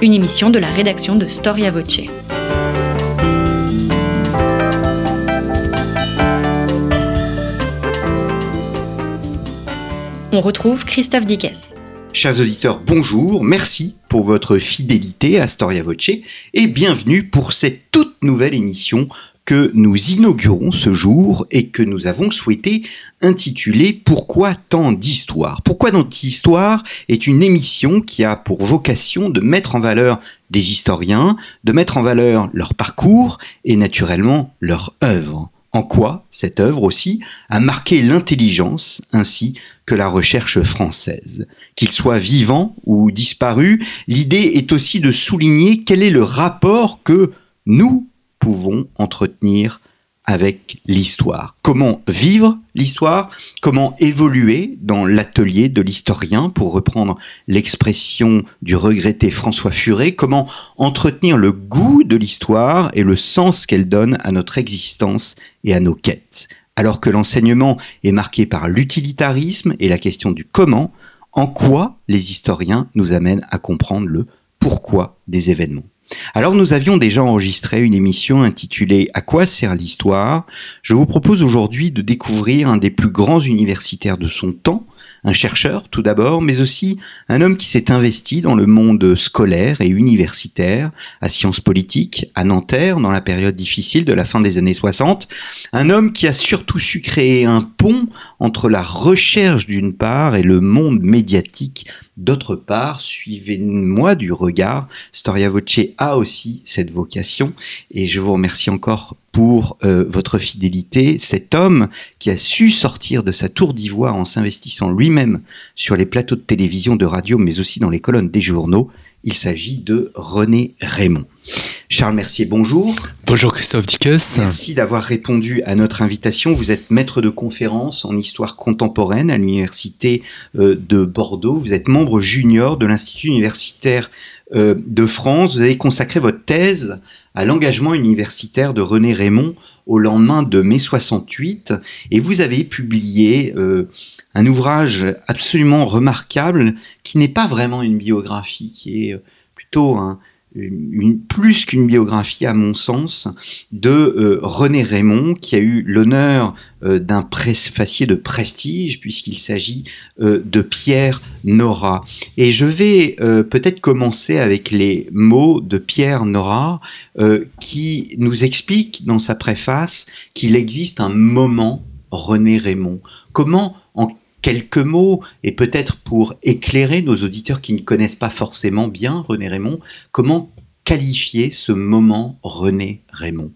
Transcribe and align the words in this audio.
une 0.00 0.12
émission 0.12 0.50
de 0.50 0.60
la 0.60 0.70
rédaction 0.70 1.16
de 1.16 1.26
Storia 1.26 1.72
Voce. 1.72 2.02
On 10.30 10.40
retrouve 10.40 10.84
Christophe 10.84 11.26
Dickès. 11.26 11.74
Chers 12.12 12.40
auditeurs, 12.40 12.80
bonjour, 12.86 13.42
merci 13.42 13.96
pour 14.08 14.22
votre 14.22 14.58
fidélité 14.58 15.40
à 15.40 15.48
Storia 15.48 15.82
Voce 15.82 16.10
et 16.54 16.66
bienvenue 16.68 17.24
pour 17.24 17.52
cette 17.52 17.90
toute 17.90 18.22
nouvelle 18.22 18.54
émission 18.54 19.08
que 19.48 19.70
nous 19.72 19.96
inaugurons 20.10 20.72
ce 20.72 20.92
jour 20.92 21.46
et 21.50 21.68
que 21.68 21.82
nous 21.82 22.06
avons 22.06 22.30
souhaité 22.30 22.82
intituler 23.22 23.94
Pourquoi 23.94 24.52
tant 24.54 24.92
d'histoire 24.92 25.62
Pourquoi 25.62 25.90
notre 25.90 26.22
histoire 26.22 26.82
est 27.08 27.26
une 27.26 27.42
émission 27.42 28.02
qui 28.02 28.24
a 28.24 28.36
pour 28.36 28.62
vocation 28.62 29.30
de 29.30 29.40
mettre 29.40 29.74
en 29.74 29.80
valeur 29.80 30.20
des 30.50 30.70
historiens, 30.70 31.38
de 31.64 31.72
mettre 31.72 31.96
en 31.96 32.02
valeur 32.02 32.50
leur 32.52 32.74
parcours 32.74 33.38
et 33.64 33.76
naturellement 33.76 34.54
leur 34.60 34.92
œuvre. 35.02 35.50
En 35.72 35.82
quoi 35.82 36.26
cette 36.28 36.60
œuvre 36.60 36.82
aussi 36.82 37.20
a 37.48 37.58
marqué 37.58 38.02
l'intelligence 38.02 39.00
ainsi 39.14 39.54
que 39.86 39.94
la 39.94 40.08
recherche 40.08 40.60
française? 40.60 41.46
Qu'il 41.74 41.92
soit 41.92 42.18
vivant 42.18 42.76
ou 42.84 43.10
disparu, 43.10 43.82
l'idée 44.08 44.52
est 44.56 44.72
aussi 44.72 45.00
de 45.00 45.10
souligner 45.10 45.84
quel 45.84 46.02
est 46.02 46.10
le 46.10 46.22
rapport 46.22 47.02
que 47.02 47.32
nous, 47.64 48.07
pouvons 48.38 48.86
entretenir 48.96 49.80
avec 50.28 50.82
l'histoire. 50.84 51.56
Comment 51.62 52.02
vivre 52.06 52.58
l'histoire? 52.74 53.30
Comment 53.62 53.94
évoluer 53.98 54.76
dans 54.82 55.06
l'atelier 55.06 55.70
de 55.70 55.80
l'historien, 55.80 56.50
pour 56.50 56.74
reprendre 56.74 57.16
l'expression 57.46 58.44
du 58.60 58.76
regretté 58.76 59.30
François 59.30 59.70
Furet 59.70 60.12
Comment 60.12 60.46
entretenir 60.76 61.38
le 61.38 61.52
goût 61.52 62.04
de 62.04 62.14
l'histoire 62.14 62.90
et 62.92 63.04
le 63.04 63.16
sens 63.16 63.64
qu'elle 63.64 63.88
donne 63.88 64.18
à 64.20 64.30
notre 64.30 64.58
existence 64.58 65.34
et 65.64 65.72
à 65.72 65.80
nos 65.80 65.94
quêtes? 65.94 66.48
Alors 66.76 67.00
que 67.00 67.08
l'enseignement 67.08 67.78
est 68.04 68.12
marqué 68.12 68.44
par 68.44 68.68
l'utilitarisme 68.68 69.76
et 69.80 69.88
la 69.88 69.98
question 69.98 70.30
du 70.30 70.44
comment, 70.44 70.92
en 71.32 71.46
quoi 71.46 71.96
les 72.06 72.30
historiens 72.30 72.88
nous 72.94 73.14
amènent 73.14 73.46
à 73.50 73.58
comprendre 73.58 74.06
le 74.06 74.26
pourquoi 74.58 75.16
des 75.26 75.50
événements? 75.50 75.86
Alors 76.34 76.54
nous 76.54 76.72
avions 76.72 76.96
déjà 76.96 77.22
enregistré 77.22 77.82
une 77.82 77.94
émission 77.94 78.42
intitulée 78.42 79.10
À 79.14 79.20
quoi 79.20 79.46
sert 79.46 79.74
l'histoire? 79.74 80.46
Je 80.82 80.94
vous 80.94 81.06
propose 81.06 81.42
aujourd'hui 81.42 81.90
de 81.90 82.02
découvrir 82.02 82.68
un 82.68 82.76
des 82.76 82.90
plus 82.90 83.10
grands 83.10 83.40
universitaires 83.40 84.18
de 84.18 84.28
son 84.28 84.52
temps, 84.52 84.86
un 85.24 85.32
chercheur 85.32 85.88
tout 85.88 86.02
d'abord, 86.02 86.40
mais 86.40 86.60
aussi 86.60 86.98
un 87.28 87.40
homme 87.40 87.56
qui 87.56 87.66
s'est 87.66 87.90
investi 87.90 88.40
dans 88.40 88.54
le 88.54 88.66
monde 88.66 89.16
scolaire 89.16 89.80
et 89.80 89.88
universitaire, 89.88 90.90
à 91.20 91.28
Sciences 91.28 91.60
Politiques, 91.60 92.26
à 92.34 92.44
Nanterre, 92.44 93.00
dans 93.00 93.10
la 93.10 93.20
période 93.20 93.56
difficile 93.56 94.04
de 94.04 94.12
la 94.12 94.24
fin 94.24 94.40
des 94.40 94.58
années 94.58 94.74
60, 94.74 95.28
un 95.72 95.90
homme 95.90 96.12
qui 96.12 96.26
a 96.26 96.32
surtout 96.32 96.78
su 96.78 97.00
créer 97.00 97.44
un 97.44 97.62
pont 97.62 98.06
entre 98.38 98.68
la 98.68 98.82
recherche 98.82 99.66
d'une 99.66 99.92
part 99.92 100.36
et 100.36 100.42
le 100.42 100.60
monde 100.60 101.00
médiatique 101.02 101.86
D'autre 102.18 102.56
part, 102.56 103.00
suivez-moi 103.00 104.16
du 104.16 104.32
regard. 104.32 104.88
Storia 105.12 105.48
Voce 105.48 105.78
a 105.98 106.16
aussi 106.16 106.62
cette 106.64 106.90
vocation 106.90 107.52
et 107.92 108.08
je 108.08 108.18
vous 108.18 108.32
remercie 108.32 108.70
encore 108.70 109.16
pour 109.30 109.78
euh, 109.84 110.04
votre 110.08 110.38
fidélité. 110.38 111.20
Cet 111.20 111.54
homme 111.54 111.86
qui 112.18 112.30
a 112.30 112.36
su 112.36 112.70
sortir 112.70 113.22
de 113.22 113.30
sa 113.30 113.48
tour 113.48 113.72
d'ivoire 113.72 114.16
en 114.16 114.24
s'investissant 114.24 114.90
lui-même 114.90 115.42
sur 115.76 115.94
les 115.94 116.06
plateaux 116.06 116.34
de 116.34 116.40
télévision, 116.40 116.96
de 116.96 117.06
radio, 117.06 117.38
mais 117.38 117.60
aussi 117.60 117.78
dans 117.78 117.88
les 117.88 118.00
colonnes 118.00 118.30
des 118.30 118.40
journaux, 118.40 118.90
il 119.22 119.34
s'agit 119.34 119.78
de 119.78 120.10
René 120.16 120.74
Raymond. 120.80 121.24
Charles 121.90 122.16
Mercier, 122.16 122.44
bonjour. 122.44 122.94
Bonjour 123.24 123.50
Christophe 123.50 123.86
Dickès. 123.86 124.36
Merci 124.36 124.74
d'avoir 124.74 125.02
répondu 125.02 125.62
à 125.62 125.74
notre 125.74 126.02
invitation. 126.02 126.52
Vous 126.52 126.70
êtes 126.70 126.90
maître 126.90 127.22
de 127.22 127.30
conférence 127.30 128.04
en 128.04 128.14
histoire 128.14 128.56
contemporaine 128.56 129.30
à 129.30 129.38
l'université 129.38 130.22
euh, 130.58 130.76
de 130.78 131.06
Bordeaux. 131.06 131.54
Vous 131.54 131.72
êtes 131.72 131.88
membre 131.88 132.20
junior 132.20 132.76
de 132.76 132.84
l'Institut 132.84 133.28
universitaire 133.28 134.10
euh, 134.54 134.74
de 134.76 135.06
France. 135.06 135.56
Vous 135.56 135.62
avez 135.62 135.78
consacré 135.78 136.20
votre 136.20 136.44
thèse 136.44 137.00
à 137.34 137.46
l'engagement 137.46 137.94
universitaire 137.94 138.74
de 138.74 138.82
René 138.82 139.14
Raymond 139.14 139.54
au 139.86 139.98
lendemain 139.98 140.42
de 140.42 140.60
mai 140.60 140.78
68 140.78 141.72
et 142.10 142.20
vous 142.20 142.42
avez 142.42 142.64
publié 142.64 143.54
euh, 143.56 143.88
un 144.34 144.44
ouvrage 144.44 145.06
absolument 145.26 145.86
remarquable 145.86 146.74
qui 147.02 147.16
n'est 147.16 147.28
pas 147.28 147.46
vraiment 147.46 147.80
une 147.80 147.96
biographie, 147.96 148.72
qui 148.72 149.08
est 149.08 149.18
plutôt 149.54 149.96
un, 149.96 150.18
plus 151.28 151.64
qu'une 151.64 151.86
biographie 151.86 152.46
à 152.46 152.54
mon 152.54 152.74
sens 152.74 153.28
de 153.70 153.90
euh, 153.90 154.38
René 154.42 154.82
Raymond 154.82 155.34
qui 155.34 155.56
a 155.56 155.58
eu 155.58 155.82
l'honneur 155.86 156.54
euh, 156.82 156.98
d'un 156.98 157.22
préfacier 157.22 158.06
de 158.06 158.14
prestige 158.14 159.00
puisqu'il 159.00 159.38
s'agit 159.38 159.84
euh, 160.20 160.42
de 160.44 160.62
Pierre 160.62 161.20
Nora. 161.44 162.04
Et 162.36 162.52
je 162.52 162.64
vais 162.64 163.16
peut-être 163.50 163.80
commencer 163.80 164.38
avec 164.38 164.70
les 164.70 165.08
mots 165.12 165.60
de 165.60 165.78
Pierre 165.78 166.24
Nora 166.24 166.80
qui 167.60 168.14
nous 168.18 168.44
explique 168.44 169.06
dans 169.06 169.18
sa 169.18 169.34
préface 169.34 170.06
qu'il 170.34 170.56
existe 170.56 171.00
un 171.00 171.08
moment 171.08 171.82
René 172.10 172.58
Raymond. 172.58 173.00
Comment 173.32 173.76
en 173.94 174.08
quelques 174.48 174.78
mots 174.78 175.22
et 175.44 175.52
peut-être 175.52 175.96
pour 175.96 176.32
éclairer 176.42 177.02
nos 177.02 177.16
auditeurs 177.16 177.60
qui 177.60 177.74
ne 177.74 177.80
connaissent 177.80 178.16
pas 178.16 178.30
forcément 178.30 178.88
bien 178.88 179.22
René 179.28 179.46
Raymond, 179.46 179.78
comment 180.10 180.50
qualifier 180.84 181.50
ce 181.50 181.70
moment 181.70 182.38
René 182.42 183.02
Raymond? 183.12 183.52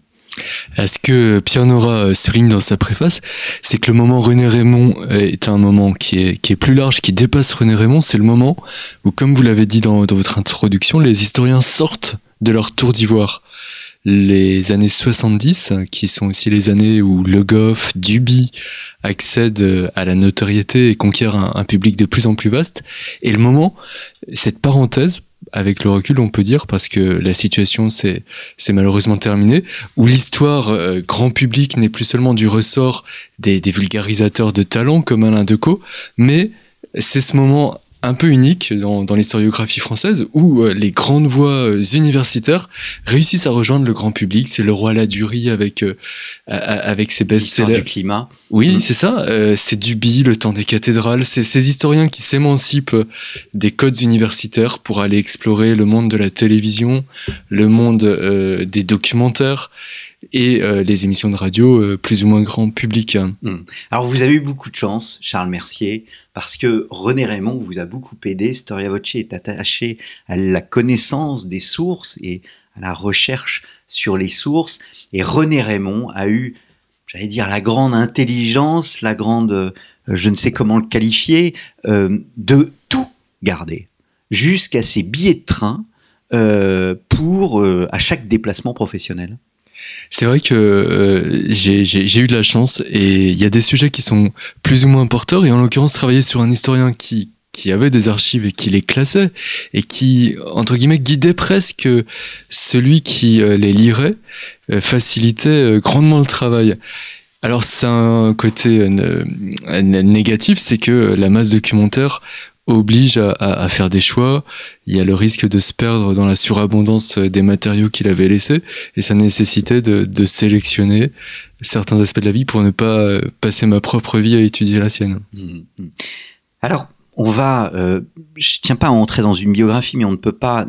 Ce 0.77 0.99
que 0.99 1.39
Pierre 1.39 1.65
Nora 1.65 2.13
souligne 2.13 2.47
dans 2.47 2.59
sa 2.59 2.77
préface, 2.77 3.21
c'est 3.63 3.79
que 3.79 3.89
le 3.89 3.97
moment 3.97 4.21
René 4.21 4.47
Raymond 4.47 4.93
est 5.09 5.49
un 5.49 5.57
moment 5.57 5.93
qui 5.93 6.19
est, 6.19 6.55
plus 6.55 6.75
large, 6.75 7.01
qui 7.01 7.11
dépasse 7.11 7.53
René 7.53 7.73
Raymond. 7.73 8.01
C'est 8.01 8.19
le 8.19 8.23
moment 8.23 8.55
où, 9.03 9.09
comme 9.09 9.33
vous 9.33 9.41
l'avez 9.41 9.65
dit 9.65 9.81
dans 9.81 10.05
votre 10.05 10.37
introduction, 10.37 10.99
les 10.99 11.23
historiens 11.23 11.61
sortent 11.61 12.17
de 12.41 12.51
leur 12.51 12.71
tour 12.71 12.93
d'ivoire 12.93 13.41
les 14.05 14.71
années 14.71 14.89
70, 14.89 15.73
qui 15.91 16.07
sont 16.07 16.27
aussi 16.27 16.49
les 16.49 16.69
années 16.69 17.01
où 17.01 17.23
Le 17.23 17.43
Goff, 17.43 17.93
Duby 17.95 18.51
accèdent 19.01 19.91
à 19.95 20.03
la 20.03 20.15
notoriété 20.15 20.89
et 20.89 20.95
conquièrent 20.95 21.57
un, 21.57 21.63
public 21.63 21.95
de 21.95 22.05
plus 22.05 22.27
en 22.27 22.35
plus 22.35 22.49
vaste. 22.49 22.83
Et 23.21 23.31
le 23.31 23.37
moment, 23.37 23.75
cette 24.33 24.59
parenthèse, 24.59 25.21
avec 25.51 25.83
le 25.83 25.89
recul, 25.89 26.19
on 26.19 26.29
peut 26.29 26.43
dire, 26.43 26.67
parce 26.67 26.87
que 26.87 26.99
la 26.99 27.33
situation 27.33 27.89
c'est 27.89 28.23
malheureusement 28.69 29.17
terminé, 29.17 29.63
où 29.97 30.05
l'histoire 30.05 30.69
euh, 30.69 31.01
grand 31.01 31.31
public 31.31 31.77
n'est 31.77 31.89
plus 31.89 32.05
seulement 32.05 32.33
du 32.33 32.47
ressort 32.47 33.03
des, 33.39 33.61
des 33.61 33.71
vulgarisateurs 33.71 34.53
de 34.53 34.63
talent 34.63 35.01
comme 35.01 35.23
Alain 35.23 35.43
Decaux, 35.43 35.81
mais 36.17 36.51
c'est 36.99 37.21
ce 37.21 37.35
moment 37.35 37.79
un 38.03 38.13
peu 38.13 38.27
unique 38.27 38.73
dans, 38.73 39.03
dans 39.03 39.15
l'historiographie 39.15 39.79
française 39.79 40.27
où 40.33 40.61
euh, 40.61 40.73
les 40.73 40.91
grandes 40.91 41.25
voix 41.25 41.51
euh, 41.51 41.81
universitaires 41.81 42.69
réussissent 43.05 43.47
à 43.47 43.49
rejoindre 43.49 43.85
le 43.85 43.93
grand 43.93 44.11
public. 44.11 44.47
C'est 44.49 44.63
le 44.63 44.73
roi 44.73 44.93
Ladurie 44.93 45.49
avec 45.49 45.83
euh, 45.83 45.95
avec 46.47 47.11
ses 47.11 47.23
best-sellers. 47.23 47.77
du 47.77 47.83
climat. 47.83 48.29
Oui, 48.49 48.75
mmh. 48.75 48.79
c'est 48.81 48.93
ça. 48.93 49.25
c'est 49.55 49.79
Duby, 49.79 50.23
le 50.23 50.35
temps 50.35 50.53
des 50.53 50.65
cathédrales. 50.65 51.25
C'est 51.25 51.43
ces 51.43 51.69
historiens 51.69 52.07
qui 52.07 52.21
s'émancipent 52.21 52.95
des 53.53 53.71
codes 53.71 53.99
universitaires 54.01 54.79
pour 54.79 55.01
aller 55.01 55.17
explorer 55.17 55.73
le 55.73 55.85
monde 55.85 56.11
de 56.11 56.17
la 56.17 56.29
télévision, 56.29 57.03
le 57.49 57.67
monde 57.67 58.03
des 58.69 58.83
documentaires 58.83 59.71
et 60.31 60.59
les 60.83 61.05
émissions 61.05 61.29
de 61.29 61.35
radio 61.35 61.97
plus 61.97 62.23
ou 62.23 62.27
moins 62.27 62.41
grand 62.41 62.69
public. 62.69 63.17
Mmh. 63.41 63.57
Alors 63.91 64.05
vous 64.05 64.21
avez 64.21 64.33
eu 64.33 64.39
beaucoup 64.39 64.69
de 64.69 64.75
chance, 64.75 65.19
Charles 65.21 65.49
Mercier, 65.49 66.05
parce 66.33 66.57
que 66.57 66.87
René 66.89 67.25
Raymond 67.25 67.59
vous 67.59 67.79
a 67.79 67.85
beaucoup 67.85 68.17
aidé. 68.25 68.53
Storia 68.53 68.89
Voce 68.89 69.15
est 69.15 69.33
attaché 69.33 69.97
à 70.27 70.35
la 70.35 70.61
connaissance 70.61 71.47
des 71.47 71.59
sources 71.59 72.17
et 72.21 72.41
à 72.75 72.81
la 72.81 72.93
recherche 72.93 73.63
sur 73.87 74.17
les 74.17 74.27
sources. 74.27 74.79
Et 75.11 75.23
René 75.23 75.61
Raymond 75.61 76.09
a 76.09 76.27
eu, 76.27 76.55
j'allais 77.07 77.27
dire, 77.27 77.47
la 77.47 77.61
grande 77.61 77.93
intelligence, 77.93 79.01
la 79.01 79.15
grande, 79.15 79.51
euh, 79.51 79.71
je 80.07 80.29
ne 80.29 80.35
sais 80.35 80.51
comment 80.51 80.77
le 80.77 80.85
qualifier, 80.85 81.55
euh, 81.85 82.19
de 82.37 82.73
tout 82.89 83.07
garder, 83.43 83.87
jusqu'à 84.31 84.83
ses 84.83 85.03
billets 85.03 85.35
de 85.35 85.45
train 85.45 85.85
euh, 86.33 86.95
pour 87.09 87.63
à 87.63 87.99
chaque 87.99 88.27
déplacement 88.27 88.73
professionnel. 88.73 89.37
C'est 90.09 90.25
vrai 90.25 90.39
que 90.39 90.53
euh, 90.53 91.45
j'ai 91.49 92.19
eu 92.19 92.27
de 92.27 92.35
la 92.35 92.43
chance 92.43 92.83
et 92.89 93.29
il 93.29 93.37
y 93.37 93.45
a 93.45 93.49
des 93.49 93.61
sujets 93.61 93.89
qui 93.89 94.01
sont 94.01 94.31
plus 94.61 94.85
ou 94.85 94.87
moins 94.87 95.07
porteurs 95.07 95.45
et 95.45 95.51
en 95.51 95.59
l'occurrence 95.59 95.93
travailler 95.93 96.21
sur 96.21 96.41
un 96.41 96.51
historien 96.51 96.93
qui 96.93 97.29
qui 97.51 97.71
avait 97.71 97.91
des 97.91 98.09
archives 98.09 98.45
et 98.45 98.51
qui 98.51 98.71
les 98.71 98.81
classait 98.81 99.29
et 99.73 99.83
qui 99.83 100.35
entre 100.53 100.75
guillemets 100.75 100.97
guidait 100.97 101.35
presque 101.35 101.87
celui 102.49 103.01
qui 103.01 103.41
euh, 103.41 103.57
les 103.57 103.73
lirait 103.73 104.15
euh, 104.71 104.81
facilitait 104.81 105.79
grandement 105.79 106.19
le 106.19 106.25
travail. 106.25 106.75
Alors 107.41 107.63
c'est 107.63 107.87
un 107.87 108.33
côté 108.33 108.87
négatif, 109.81 110.57
c'est 110.57 110.77
que 110.77 110.91
la 110.91 111.29
masse 111.29 111.49
documentaire 111.49 112.21
oblige 112.65 113.17
à, 113.17 113.67
faire 113.67 113.89
des 113.89 113.99
choix. 113.99 114.43
Il 114.85 114.95
y 114.95 114.99
a 114.99 115.03
le 115.03 115.13
risque 115.13 115.47
de 115.47 115.59
se 115.59 115.73
perdre 115.73 116.13
dans 116.13 116.25
la 116.25 116.35
surabondance 116.35 117.17
des 117.17 117.41
matériaux 117.41 117.89
qu'il 117.89 118.07
avait 118.07 118.27
laissés, 118.27 118.61
et 118.95 119.01
ça 119.01 119.15
nécessitait 119.15 119.81
de, 119.81 120.25
sélectionner 120.25 121.11
certains 121.61 121.99
aspects 121.99 122.19
de 122.19 122.25
la 122.25 122.31
vie 122.31 122.45
pour 122.45 122.61
ne 122.61 122.71
pas 122.71 123.19
passer 123.41 123.65
ma 123.65 123.81
propre 123.81 124.19
vie 124.19 124.35
à 124.35 124.39
étudier 124.39 124.79
la 124.79 124.89
sienne. 124.89 125.19
Mmh, 125.33 125.59
mmh. 125.77 125.85
Alors, 126.61 126.87
on 127.15 127.29
va, 127.29 127.71
euh, 127.73 128.01
je 128.37 128.57
tiens 128.61 128.75
pas 128.75 128.87
à 128.87 128.91
entrer 128.91 129.21
dans 129.21 129.33
une 129.33 129.53
biographie, 129.53 129.97
mais 129.97 130.05
on 130.05 130.11
ne 130.11 130.17
peut 130.17 130.31
pas 130.31 130.65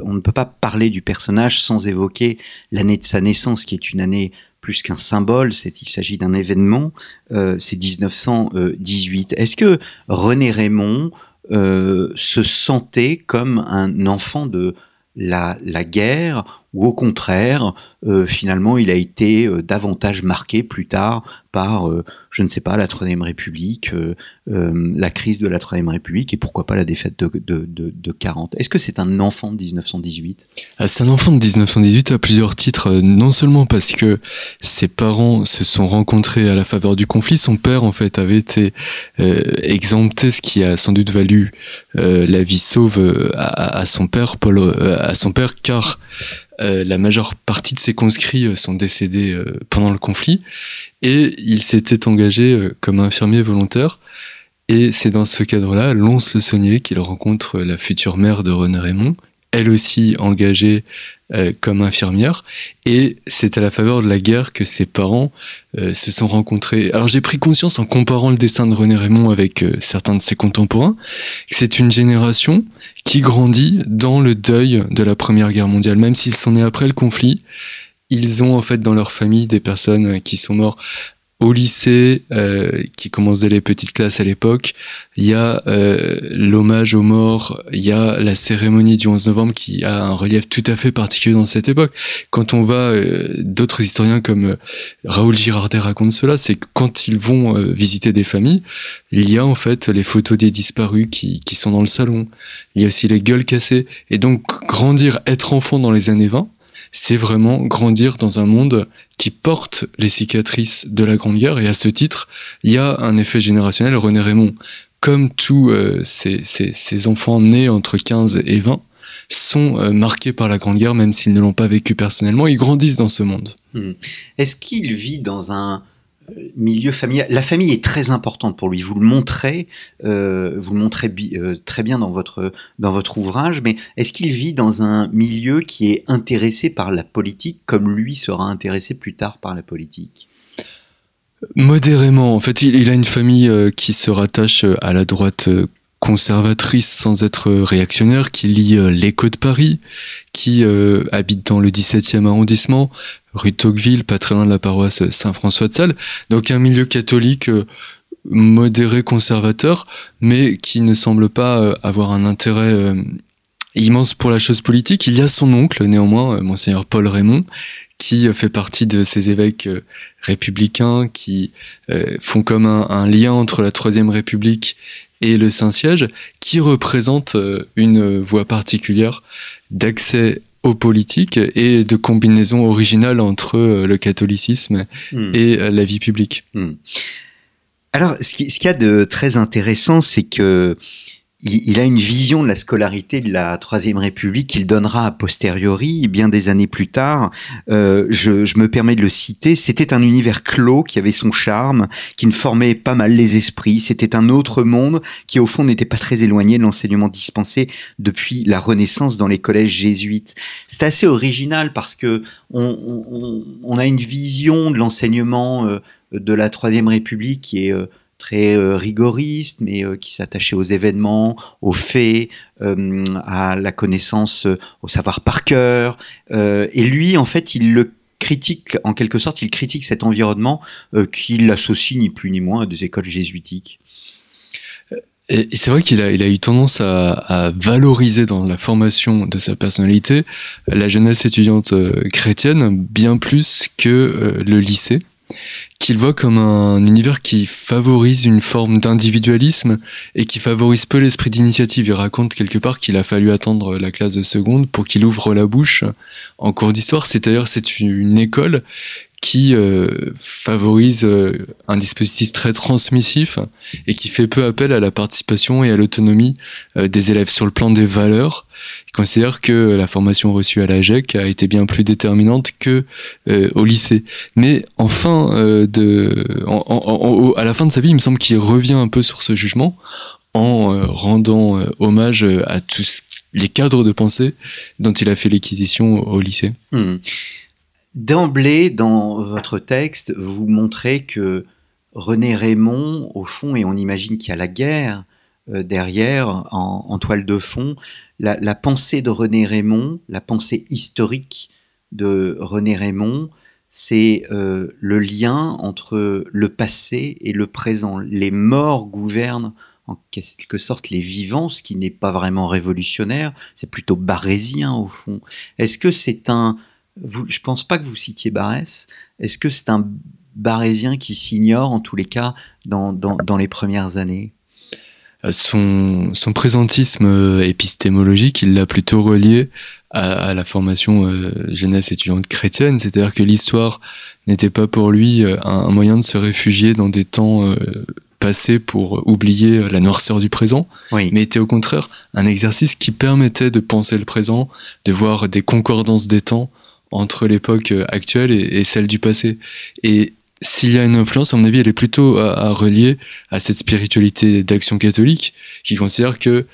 on 0.00 0.14
ne 0.14 0.20
peut 0.20 0.32
pas 0.32 0.44
parler 0.44 0.90
du 0.90 1.02
personnage 1.02 1.60
sans 1.60 1.86
évoquer 1.86 2.38
l'année 2.72 2.96
de 2.96 3.04
sa 3.04 3.20
naissance, 3.20 3.64
qui 3.64 3.74
est 3.74 3.92
une 3.92 4.00
année 4.00 4.32
plus 4.64 4.80
qu'un 4.80 4.96
symbole, 4.96 5.52
c'est, 5.52 5.82
il 5.82 5.90
s'agit 5.90 6.16
d'un 6.16 6.32
événement, 6.32 6.90
euh, 7.32 7.58
c'est 7.58 7.76
1918. 7.76 9.34
Est-ce 9.36 9.56
que 9.56 9.78
René 10.08 10.50
Raymond 10.50 11.10
euh, 11.52 12.10
se 12.16 12.42
sentait 12.42 13.18
comme 13.18 13.58
un 13.68 14.06
enfant 14.06 14.46
de 14.46 14.74
la, 15.16 15.58
la 15.62 15.84
guerre 15.84 16.63
ou 16.74 16.84
au 16.84 16.92
contraire, 16.92 17.72
euh, 18.06 18.26
finalement, 18.26 18.76
il 18.76 18.90
a 18.90 18.94
été 18.94 19.46
euh, 19.46 19.62
davantage 19.62 20.22
marqué 20.22 20.62
plus 20.62 20.86
tard 20.86 21.22
par, 21.52 21.88
euh, 21.88 22.04
je 22.30 22.42
ne 22.42 22.48
sais 22.48 22.60
pas, 22.60 22.76
la 22.76 22.88
Troisième 22.88 23.22
République, 23.22 23.92
la 24.46 25.10
crise 25.10 25.38
de 25.38 25.46
la 25.46 25.60
Troisième 25.60 25.88
République 25.88 26.34
et 26.34 26.36
pourquoi 26.36 26.66
pas 26.66 26.74
la 26.74 26.84
défaite 26.84 27.16
de, 27.18 27.30
de, 27.32 27.64
de, 27.94 28.12
40. 28.12 28.56
Est-ce 28.58 28.68
que 28.68 28.80
c'est 28.80 28.98
un 28.98 29.20
enfant 29.20 29.52
de 29.52 29.62
1918 29.62 30.48
ah, 30.78 30.88
C'est 30.88 31.04
un 31.04 31.08
enfant 31.08 31.30
de 31.30 31.38
1918 31.38 32.10
à 32.10 32.18
plusieurs 32.18 32.56
titres, 32.56 33.00
non 33.02 33.30
seulement 33.30 33.66
parce 33.66 33.92
que 33.92 34.18
ses 34.60 34.88
parents 34.88 35.44
se 35.44 35.62
sont 35.62 35.86
rencontrés 35.86 36.50
à 36.50 36.56
la 36.56 36.64
faveur 36.64 36.96
du 36.96 37.06
conflit, 37.06 37.38
son 37.38 37.56
père 37.56 37.84
en 37.84 37.92
fait 37.92 38.18
avait 38.18 38.38
été 38.38 38.74
exempté, 39.18 40.32
ce 40.32 40.42
qui 40.42 40.64
a 40.64 40.76
sans 40.76 40.92
doute 40.92 41.10
valu 41.10 41.52
la 41.94 42.42
vie 42.42 42.58
sauve 42.58 43.30
à, 43.34 43.78
à 43.78 43.86
son 43.86 44.08
père, 44.08 44.38
Paul, 44.38 44.74
à 44.98 45.14
son 45.14 45.30
père, 45.30 45.54
car 45.54 46.00
euh, 46.60 46.84
la 46.84 46.98
majeure 46.98 47.34
partie 47.34 47.74
de 47.74 47.80
ses 47.80 47.94
conscrits 47.94 48.46
euh, 48.46 48.54
sont 48.54 48.74
décédés 48.74 49.32
euh, 49.32 49.58
pendant 49.70 49.90
le 49.90 49.98
conflit 49.98 50.42
et 51.02 51.34
il 51.38 51.62
s'était 51.62 52.06
engagé 52.06 52.68
comme 52.80 53.00
infirmier 53.00 53.42
volontaire. 53.42 53.98
Et 54.68 54.92
c'est 54.92 55.10
dans 55.10 55.26
ce 55.26 55.42
cadre-là, 55.42 55.92
Lons 55.92 56.18
Le 56.34 56.40
Saunier, 56.40 56.80
qu'il 56.80 56.98
rencontre 56.98 57.60
la 57.60 57.76
future 57.76 58.16
mère 58.16 58.42
de 58.42 58.50
René 58.50 58.78
Raymond, 58.78 59.14
elle 59.50 59.68
aussi 59.68 60.16
engagée 60.18 60.84
comme 61.60 61.82
infirmière. 61.82 62.44
Et 62.86 63.18
c'est 63.26 63.58
à 63.58 63.60
la 63.60 63.70
faveur 63.70 64.00
de 64.00 64.08
la 64.08 64.18
guerre 64.18 64.54
que 64.54 64.64
ses 64.64 64.86
parents 64.86 65.30
se 65.76 66.10
sont 66.10 66.26
rencontrés. 66.26 66.90
Alors 66.92 67.08
j'ai 67.08 67.20
pris 67.20 67.38
conscience 67.38 67.78
en 67.78 67.84
comparant 67.84 68.30
le 68.30 68.38
dessin 68.38 68.66
de 68.66 68.74
René 68.74 68.96
Raymond 68.96 69.28
avec 69.28 69.62
certains 69.80 70.14
de 70.14 70.22
ses 70.22 70.34
contemporains, 70.34 70.96
que 71.50 71.54
c'est 71.54 71.78
une 71.78 71.92
génération 71.92 72.64
qui 73.04 73.20
grandit 73.20 73.82
dans 73.86 74.20
le 74.20 74.34
deuil 74.34 74.84
de 74.90 75.02
la 75.02 75.14
Première 75.14 75.52
Guerre 75.52 75.68
mondiale. 75.68 75.96
Même 75.96 76.14
s'ils 76.14 76.34
sont 76.34 76.52
nés 76.52 76.62
après 76.62 76.86
le 76.86 76.92
conflit, 76.92 77.42
ils 78.10 78.42
ont 78.42 78.56
en 78.56 78.62
fait 78.62 78.78
dans 78.78 78.94
leur 78.94 79.12
famille 79.12 79.46
des 79.46 79.60
personnes 79.60 80.20
qui 80.20 80.36
sont 80.36 80.54
mortes 80.54 80.80
au 81.40 81.52
lycée, 81.52 82.22
euh, 82.30 82.82
qui 82.96 83.10
commençait 83.10 83.48
les 83.48 83.60
petites 83.60 83.92
classes 83.92 84.20
à 84.20 84.24
l'époque, 84.24 84.72
il 85.16 85.24
y 85.24 85.34
a 85.34 85.62
euh, 85.66 86.16
l'hommage 86.30 86.94
aux 86.94 87.02
morts, 87.02 87.60
il 87.72 87.80
y 87.80 87.90
a 87.90 88.20
la 88.20 88.34
cérémonie 88.34 88.96
du 88.96 89.08
11 89.08 89.26
novembre 89.26 89.52
qui 89.52 89.84
a 89.84 90.04
un 90.04 90.14
relief 90.14 90.48
tout 90.48 90.62
à 90.66 90.76
fait 90.76 90.92
particulier 90.92 91.34
dans 91.34 91.44
cette 91.44 91.68
époque. 91.68 91.92
Quand 92.30 92.54
on 92.54 92.62
va, 92.62 92.74
euh, 92.74 93.34
d'autres 93.38 93.80
historiens 93.80 94.20
comme 94.20 94.56
Raoul 95.04 95.36
Girardet 95.36 95.78
racontent 95.78 96.12
cela, 96.12 96.38
c'est 96.38 96.54
que 96.54 96.68
quand 96.72 97.08
ils 97.08 97.18
vont 97.18 97.54
visiter 97.54 98.12
des 98.12 98.24
familles, 98.24 98.62
il 99.10 99.28
y 99.30 99.38
a 99.38 99.44
en 99.44 99.56
fait 99.56 99.88
les 99.88 100.04
photos 100.04 100.38
des 100.38 100.50
disparus 100.50 101.08
qui, 101.10 101.40
qui 101.40 101.56
sont 101.56 101.72
dans 101.72 101.80
le 101.80 101.86
salon, 101.86 102.28
il 102.74 102.82
y 102.82 102.84
a 102.84 102.88
aussi 102.88 103.08
les 103.08 103.20
gueules 103.20 103.44
cassées. 103.44 103.86
Et 104.08 104.18
donc 104.18 104.42
grandir, 104.66 105.20
être 105.26 105.52
enfant 105.52 105.78
dans 105.78 105.90
les 105.90 106.10
années 106.10 106.28
20, 106.28 106.48
c'est 106.96 107.16
vraiment 107.16 107.58
grandir 107.60 108.16
dans 108.18 108.38
un 108.38 108.46
monde 108.46 108.88
qui 109.18 109.30
porte 109.30 109.84
les 109.98 110.08
cicatrices 110.08 110.86
de 110.88 111.02
la 111.02 111.16
Grande 111.16 111.36
Guerre. 111.36 111.58
Et 111.58 111.66
à 111.66 111.74
ce 111.74 111.88
titre, 111.88 112.28
il 112.62 112.70
y 112.70 112.78
a 112.78 113.00
un 113.00 113.16
effet 113.16 113.40
générationnel. 113.40 113.96
René 113.96 114.20
Raymond, 114.20 114.54
comme 115.00 115.28
tous 115.30 115.70
euh, 115.70 116.02
ces, 116.04 117.08
enfants 117.08 117.40
nés 117.40 117.68
entre 117.68 117.98
15 117.98 118.42
et 118.46 118.60
20, 118.60 118.80
sont 119.28 119.80
euh, 119.80 119.90
marqués 119.90 120.32
par 120.32 120.48
la 120.48 120.58
Grande 120.58 120.78
Guerre, 120.78 120.94
même 120.94 121.12
s'ils 121.12 121.32
ne 121.32 121.40
l'ont 121.40 121.52
pas 121.52 121.66
vécu 121.66 121.96
personnellement, 121.96 122.46
ils 122.46 122.56
grandissent 122.56 122.96
dans 122.96 123.08
ce 123.08 123.24
monde. 123.24 123.50
Hmm. 123.74 123.92
Est-ce 124.38 124.54
qu'il 124.54 124.94
vit 124.94 125.18
dans 125.18 125.50
un 125.50 125.82
milieu 126.56 126.92
familial. 126.92 127.26
La 127.30 127.42
famille 127.42 127.72
est 127.72 127.82
très 127.82 128.10
importante 128.10 128.56
pour 128.56 128.68
lui. 128.68 128.80
Vous 128.82 128.94
le 128.94 129.04
montrez, 129.04 129.68
euh, 130.04 130.54
vous 130.58 130.74
le 130.74 130.80
montrez 130.80 131.12
euh, 131.34 131.56
très 131.64 131.82
bien 131.82 131.98
dans 131.98 132.10
votre 132.10 132.52
dans 132.78 132.92
votre 132.92 133.18
ouvrage. 133.18 133.62
Mais 133.62 133.76
est-ce 133.96 134.12
qu'il 134.12 134.32
vit 134.32 134.52
dans 134.52 134.82
un 134.82 135.08
milieu 135.08 135.60
qui 135.60 135.90
est 135.90 136.04
intéressé 136.06 136.70
par 136.70 136.90
la 136.92 137.04
politique, 137.04 137.60
comme 137.66 137.90
lui 137.90 138.14
sera 138.14 138.44
intéressé 138.44 138.94
plus 138.94 139.14
tard 139.14 139.38
par 139.38 139.54
la 139.54 139.62
politique? 139.62 140.28
Modérément. 141.56 142.34
En 142.34 142.40
fait, 142.40 142.62
il, 142.62 142.88
a 142.88 142.94
une 142.94 143.04
famille 143.04 143.48
euh, 143.48 143.70
qui 143.70 143.92
se 143.92 144.10
rattache 144.10 144.64
à 144.80 144.92
la 144.92 145.04
droite 145.04 145.48
conservatrice 146.04 146.86
sans 146.90 147.22
être 147.22 147.50
réactionnaire, 147.50 148.30
qui 148.30 148.48
lit 148.48 148.76
L'écho 148.90 149.30
de 149.30 149.38
Paris, 149.38 149.80
qui 150.32 150.62
habite 151.12 151.46
dans 151.46 151.60
le 151.60 151.70
17e 151.70 152.26
arrondissement, 152.26 152.90
rue 153.34 153.52
Tocqueville, 153.52 154.04
pas 154.04 154.18
de 154.18 154.48
la 154.48 154.58
paroisse 154.58 155.08
Saint-François 155.08 155.68
de 155.68 155.74
Sales. 155.74 155.94
Donc 156.30 156.50
un 156.50 156.58
milieu 156.58 156.84
catholique 156.84 157.48
euh, 157.48 157.64
modéré 158.24 159.02
conservateur, 159.02 159.86
mais 160.20 160.56
qui 160.56 160.80
ne 160.80 160.94
semble 160.94 161.28
pas 161.28 161.58
euh, 161.58 161.74
avoir 161.82 162.12
un 162.12 162.24
intérêt 162.24 162.72
euh, 162.72 163.02
immense 163.74 164.14
pour 164.14 164.30
la 164.30 164.38
chose 164.38 164.60
politique. 164.60 165.06
Il 165.06 165.18
y 165.18 165.20
a 165.20 165.28
son 165.28 165.52
oncle, 165.52 165.84
néanmoins, 165.84 166.40
monseigneur 166.40 166.86
Paul 166.86 167.06
Raymond, 167.06 167.42
qui 167.98 168.32
fait 168.32 168.48
partie 168.48 168.86
de 168.86 169.02
ces 169.02 169.30
évêques 169.30 169.68
républicains 170.22 171.08
qui 171.08 171.52
font 172.20 172.42
comme 172.42 172.66
un, 172.66 173.08
lien 173.08 173.32
entre 173.32 173.62
la 173.62 173.72
Troisième 173.72 174.10
République 174.10 174.76
et 175.20 175.38
le 175.38 175.48
Saint-Siège, 175.50 176.08
qui 176.40 176.60
représente 176.60 177.36
une 177.76 178.20
voie 178.20 178.44
particulière 178.44 179.22
d'accès 179.70 180.42
aux 180.64 180.74
politiques 180.74 181.38
et 181.54 181.84
de 181.84 181.96
combinaison 181.96 182.66
originale 182.66 183.20
entre 183.20 183.58
euh, 183.58 183.86
le 183.86 183.98
catholicisme 183.98 184.86
hmm. 185.12 185.32
et 185.34 185.58
euh, 185.60 185.70
la 185.70 185.84
vie 185.84 186.00
publique. 186.00 186.44
Hmm. 186.54 186.72
Alors, 187.92 188.16
ce 188.20 188.34
qu'il 188.34 188.64
y 188.64 188.68
a 188.68 188.74
de 188.74 189.04
très 189.04 189.36
intéressant, 189.36 190.00
c'est 190.00 190.24
que 190.24 190.76
il, 191.44 191.78
a 191.78 191.84
une 191.84 191.98
vision 191.98 192.42
de 192.42 192.48
la 192.48 192.56
scolarité 192.56 193.20
de 193.20 193.30
la 193.30 193.58
Troisième 193.58 193.98
République 193.98 194.46
qu'il 194.46 194.66
donnera 194.66 195.06
a 195.06 195.10
posteriori, 195.10 196.08
bien 196.08 196.30
des 196.30 196.48
années 196.48 196.66
plus 196.66 196.86
tard. 196.86 197.30
Euh, 197.70 198.06
je, 198.08 198.46
je, 198.46 198.58
me 198.58 198.68
permets 198.68 198.96
de 198.96 199.02
le 199.02 199.10
citer. 199.10 199.54
C'était 199.54 199.92
un 199.92 200.00
univers 200.00 200.42
clos 200.42 200.82
qui 200.82 200.98
avait 200.98 201.12
son 201.12 201.32
charme, 201.32 201.86
qui 202.16 202.26
ne 202.26 202.32
formait 202.32 202.74
pas 202.74 202.94
mal 202.94 203.12
les 203.12 203.36
esprits. 203.36 203.80
C'était 203.80 204.16
un 204.16 204.30
autre 204.30 204.62
monde 204.62 205.02
qui, 205.26 205.38
au 205.38 205.46
fond, 205.46 205.64
n'était 205.64 205.84
pas 205.84 205.98
très 205.98 206.22
éloigné 206.22 206.56
de 206.56 206.62
l'enseignement 206.62 207.08
dispensé 207.08 207.68
depuis 207.98 208.44
la 208.44 208.58
Renaissance 208.58 209.18
dans 209.18 209.28
les 209.28 209.38
collèges 209.38 209.70
jésuites. 209.70 210.34
C'est 210.66 210.82
assez 210.82 211.06
original 211.06 211.74
parce 211.74 211.94
que 211.94 212.22
on, 212.50 213.04
on, 213.10 213.44
on, 213.62 213.78
a 213.78 213.86
une 213.86 213.96
vision 213.96 214.70
de 214.70 214.78
l'enseignement 214.78 215.66
euh, 215.66 215.80
de 216.12 216.32
la 216.32 216.48
Troisième 216.48 216.88
République 216.88 217.42
qui 217.42 217.66
est 217.66 217.72
euh, 217.72 217.86
très 218.24 218.56
euh, 218.56 218.78
rigoriste, 218.78 219.60
mais 219.60 219.84
euh, 219.84 219.96
qui 219.96 220.14
s'attachait 220.14 220.56
aux 220.56 220.62
événements, 220.62 221.36
aux 221.60 221.74
faits, 221.74 222.30
euh, 222.62 223.04
à 223.26 223.54
la 223.54 223.70
connaissance, 223.70 224.46
au 224.80 224.88
savoir 224.88 225.20
par 225.20 225.44
cœur. 225.44 225.98
et 226.30 226.84
lui, 226.84 227.18
en 227.18 227.26
fait, 227.26 227.54
il 227.54 227.74
le 227.74 227.92
critique, 228.18 228.78
en 228.82 228.94
quelque 228.94 229.18
sorte, 229.18 229.42
il 229.42 229.50
critique 229.50 229.84
cet 229.84 230.02
environnement 230.02 230.62
qu'il 231.12 231.50
associe 231.50 232.00
ni 232.00 232.08
plus 232.08 232.30
ni 232.30 232.40
moins 232.40 232.62
à 232.62 232.66
des 232.66 232.84
écoles 232.84 233.04
jésuitiques. 233.04 233.78
Et 235.28 235.48
c'est 235.52 235.70
vrai 235.70 235.82
qu'il 235.82 236.00
a, 236.00 236.10
eu 236.10 236.38
tendance 236.38 236.80
à, 236.80 237.52
valoriser 237.54 238.24
dans 238.24 238.46
la 238.46 238.56
formation 238.56 239.26
de 239.26 239.38
sa 239.38 239.54
personnalité 239.56 240.24
la 240.66 240.88
jeunesse 240.88 241.26
étudiante 241.26 241.74
chrétienne 242.10 242.78
bien 242.78 243.18
plus 243.18 243.68
que 243.76 244.42
le 244.46 244.60
lycée 244.60 245.00
qu'il 245.78 245.98
voit 245.98 246.14
comme 246.14 246.38
un 246.38 246.84
univers 246.86 247.20
qui 247.20 247.46
favorise 247.46 248.24
une 248.24 248.40
forme 248.40 248.80
d'individualisme 248.80 249.78
et 250.14 250.24
qui 250.24 250.38
favorise 250.38 250.86
peu 250.86 250.98
l'esprit 250.98 251.30
d'initiative. 251.30 251.86
Il 251.86 251.92
raconte 251.92 252.34
quelque 252.34 252.58
part 252.58 252.78
qu'il 252.78 252.96
a 252.96 253.02
fallu 253.02 253.30
attendre 253.30 253.78
la 253.78 253.90
classe 253.90 254.14
de 254.14 254.22
seconde 254.22 254.68
pour 254.68 254.84
qu'il 254.84 255.04
ouvre 255.04 255.34
la 255.34 255.46
bouche 255.46 255.84
en 256.38 256.52
cours 256.52 256.72
d'histoire. 256.72 257.06
C'est 257.06 257.28
dire 257.28 257.48
c'est 257.48 257.80
une 257.80 258.18
école 258.18 258.62
qui 259.24 259.54
euh, 259.54 260.12
favorise 260.18 261.02
euh, 261.02 261.46
un 261.66 261.78
dispositif 261.78 262.30
très 262.30 262.52
transmissif 262.52 263.38
et 263.86 263.94
qui 263.94 264.08
fait 264.08 264.26
peu 264.26 264.44
appel 264.44 264.70
à 264.70 264.80
la 264.80 264.90
participation 264.90 265.64
et 265.64 265.70
à 265.70 265.78
l'autonomie 265.78 266.34
euh, 266.76 266.88
des 266.88 267.10
élèves 267.10 267.30
sur 267.30 267.46
le 267.46 267.50
plan 267.50 267.70
des 267.70 267.86
valeurs. 267.86 268.46
Il 268.86 268.92
considère 268.92 269.40
que 269.40 269.70
la 269.70 269.86
formation 269.86 270.34
reçue 270.34 270.60
à 270.60 270.66
la 270.66 270.82
GEC 270.82 271.16
a 271.16 271.26
été 271.26 271.48
bien 271.48 271.64
plus 271.64 271.84
déterminante 271.84 272.50
que 272.58 272.84
au 273.54 273.64
lycée. 273.64 274.04
Mais 274.36 274.64
en 274.78 274.88
fin 274.88 275.66
de, 275.66 276.24
à 277.36 277.44
la 277.44 277.54
fin 277.54 277.66
de 277.66 277.72
sa 277.72 277.80
vie, 277.80 277.88
il 277.88 277.94
me 277.94 277.98
semble 277.98 278.18
qu'il 278.18 278.38
revient 278.38 278.74
un 278.74 278.88
peu 278.88 279.02
sur 279.02 279.22
ce 279.22 279.34
jugement 279.34 279.76
en 280.34 280.74
euh, 280.74 280.84
rendant 280.86 281.58
euh, 281.58 281.70
hommage 281.78 282.26
à 282.46 282.60
tous 282.60 283.02
les 283.32 283.48
cadres 283.48 283.84
de 283.84 283.92
pensée 283.92 284.34
dont 284.80 284.92
il 284.92 285.08
a 285.08 285.16
fait 285.16 285.28
l'acquisition 285.28 286.06
au 286.06 286.20
lycée. 286.20 286.50
Hmm. 286.72 286.96
D'emblée, 287.94 288.70
dans 288.70 289.22
votre 289.22 289.58
texte, 289.58 290.12
vous 290.16 290.46
montrez 290.46 291.04
que 291.04 291.46
René 291.92 292.34
Raymond, 292.34 293.12
au 293.14 293.24
fond, 293.24 293.54
et 293.54 293.64
on 293.64 293.76
imagine 293.76 294.18
qu'il 294.18 294.30
y 294.30 294.32
a 294.32 294.36
la 294.36 294.48
guerre 294.48 295.04
derrière, 295.46 296.48
en, 296.50 296.98
toile 296.98 297.26
de 297.26 297.38
fond, 297.38 297.76
la, 298.18 298.36
la, 298.40 298.54
pensée 298.54 299.02
de 299.02 299.10
René 299.10 299.44
Raymond, 299.44 300.00
la 300.08 300.22
pensée 300.22 300.64
historique 300.70 301.50
de 301.92 302.36
René 302.40 302.76
Raymond, 302.76 303.30
c'est 303.76 304.24
euh, 304.30 304.68
le 304.78 305.00
lien 305.00 305.56
entre 305.58 306.24
le 306.30 306.48
passé 306.48 307.18
et 307.20 307.32
le 307.32 307.48
présent. 307.48 307.98
Les 307.98 308.30
morts 308.30 308.86
gouvernent 308.86 309.52
en 309.88 310.00
quelque 310.12 310.58
sorte 310.58 310.90
les 310.90 311.00
vivants, 311.00 311.48
ce 311.48 311.60
qui 311.60 311.74
n'est 311.74 311.90
pas 311.90 312.12
vraiment 312.12 312.46
révolutionnaire, 312.46 313.34
c'est 313.56 313.68
plutôt 313.68 313.96
barésien 313.96 314.72
au 314.72 314.86
fond. 314.86 315.20
Est-ce 315.58 315.78
que 315.78 315.90
c'est 315.90 316.30
un... 316.30 316.56
Vous, 317.02 317.24
je 317.28 317.40
pense 317.40 317.64
pas 317.64 317.78
que 317.78 317.84
vous 317.84 317.96
citiez 317.96 318.30
Barès. 318.30 318.86
Est-ce 319.18 319.38
que 319.38 319.50
c'est 319.50 319.68
un 319.68 319.88
barésien 320.36 320.96
qui 320.96 321.14
s'ignore 321.14 321.72
en 321.72 321.80
tous 321.80 321.96
les 321.96 322.04
cas 322.04 322.34
dans, 322.66 322.92
dans, 322.92 323.36
les 323.36 323.48
premières 323.48 323.96
années? 323.96 324.32
Son, 325.30 326.10
son 326.12 326.32
présentisme 326.32 327.40
épistémologique, 327.42 328.42
il 328.42 328.54
l'a 328.54 328.66
plutôt 328.66 329.02
relié 329.02 329.48
à, 329.94 330.34
la 330.34 330.44
formation 330.44 331.06
euh, 331.06 331.32
jeunesse 331.48 331.92
étudiante 331.92 332.26
chrétienne, 332.26 332.78
c'est-à-dire 332.80 333.14
que 333.14 333.22
l'histoire 333.22 333.80
n'était 334.26 334.50
pas 334.50 334.66
pour 334.66 334.90
lui 334.90 335.24
euh, 335.24 335.36
un, 335.44 335.70
moyen 335.70 335.96
de 335.96 336.02
se 336.02 336.18
réfugier 336.18 336.74
dans 336.74 336.88
des 336.88 337.04
temps 337.04 337.48
euh, 337.48 337.54
passés 338.18 338.58
pour 338.58 339.06
oublier 339.06 339.68
la 339.68 339.78
noirceur 339.80 340.18
du 340.18 340.30
présent, 340.30 340.66
mais 340.92 341.22
était 341.22 341.38
au 341.38 341.46
contraire 341.46 341.90
un 342.14 342.26
exercice 342.26 342.74
qui 342.74 342.90
permettait 342.90 343.50
de 343.50 343.60
penser 343.60 343.96
le 343.96 344.04
présent, 344.04 344.48
de 344.84 344.92
voir 344.92 345.28
des 345.28 345.42
concordances 345.42 346.08
des 346.08 346.22
temps 346.22 346.50
entre 346.94 347.26
l'époque 347.26 347.74
actuelle 347.88 348.30
et, 348.30 348.60
et, 348.60 348.64
celle 348.64 348.86
du 348.86 348.98
passé. 348.98 349.38
Et 349.82 350.14
s'il 350.44 350.72
y 350.72 350.78
a 350.78 350.84
une 350.84 350.96
influence, 350.96 351.32
à 351.32 351.36
mon 351.36 351.44
avis, 351.44 351.60
elle 351.60 351.68
est 351.68 351.72
plutôt 351.72 352.18
à, 352.18 352.50
relier 352.50 352.98
à 353.30 353.40
cette 353.40 353.56
spiritualité 353.56 354.42
d'action 354.42 354.78
catholique 354.78 355.32
qui 355.64 355.74
considère 355.74 356.18
que 356.18 356.30
euh, 356.30 356.44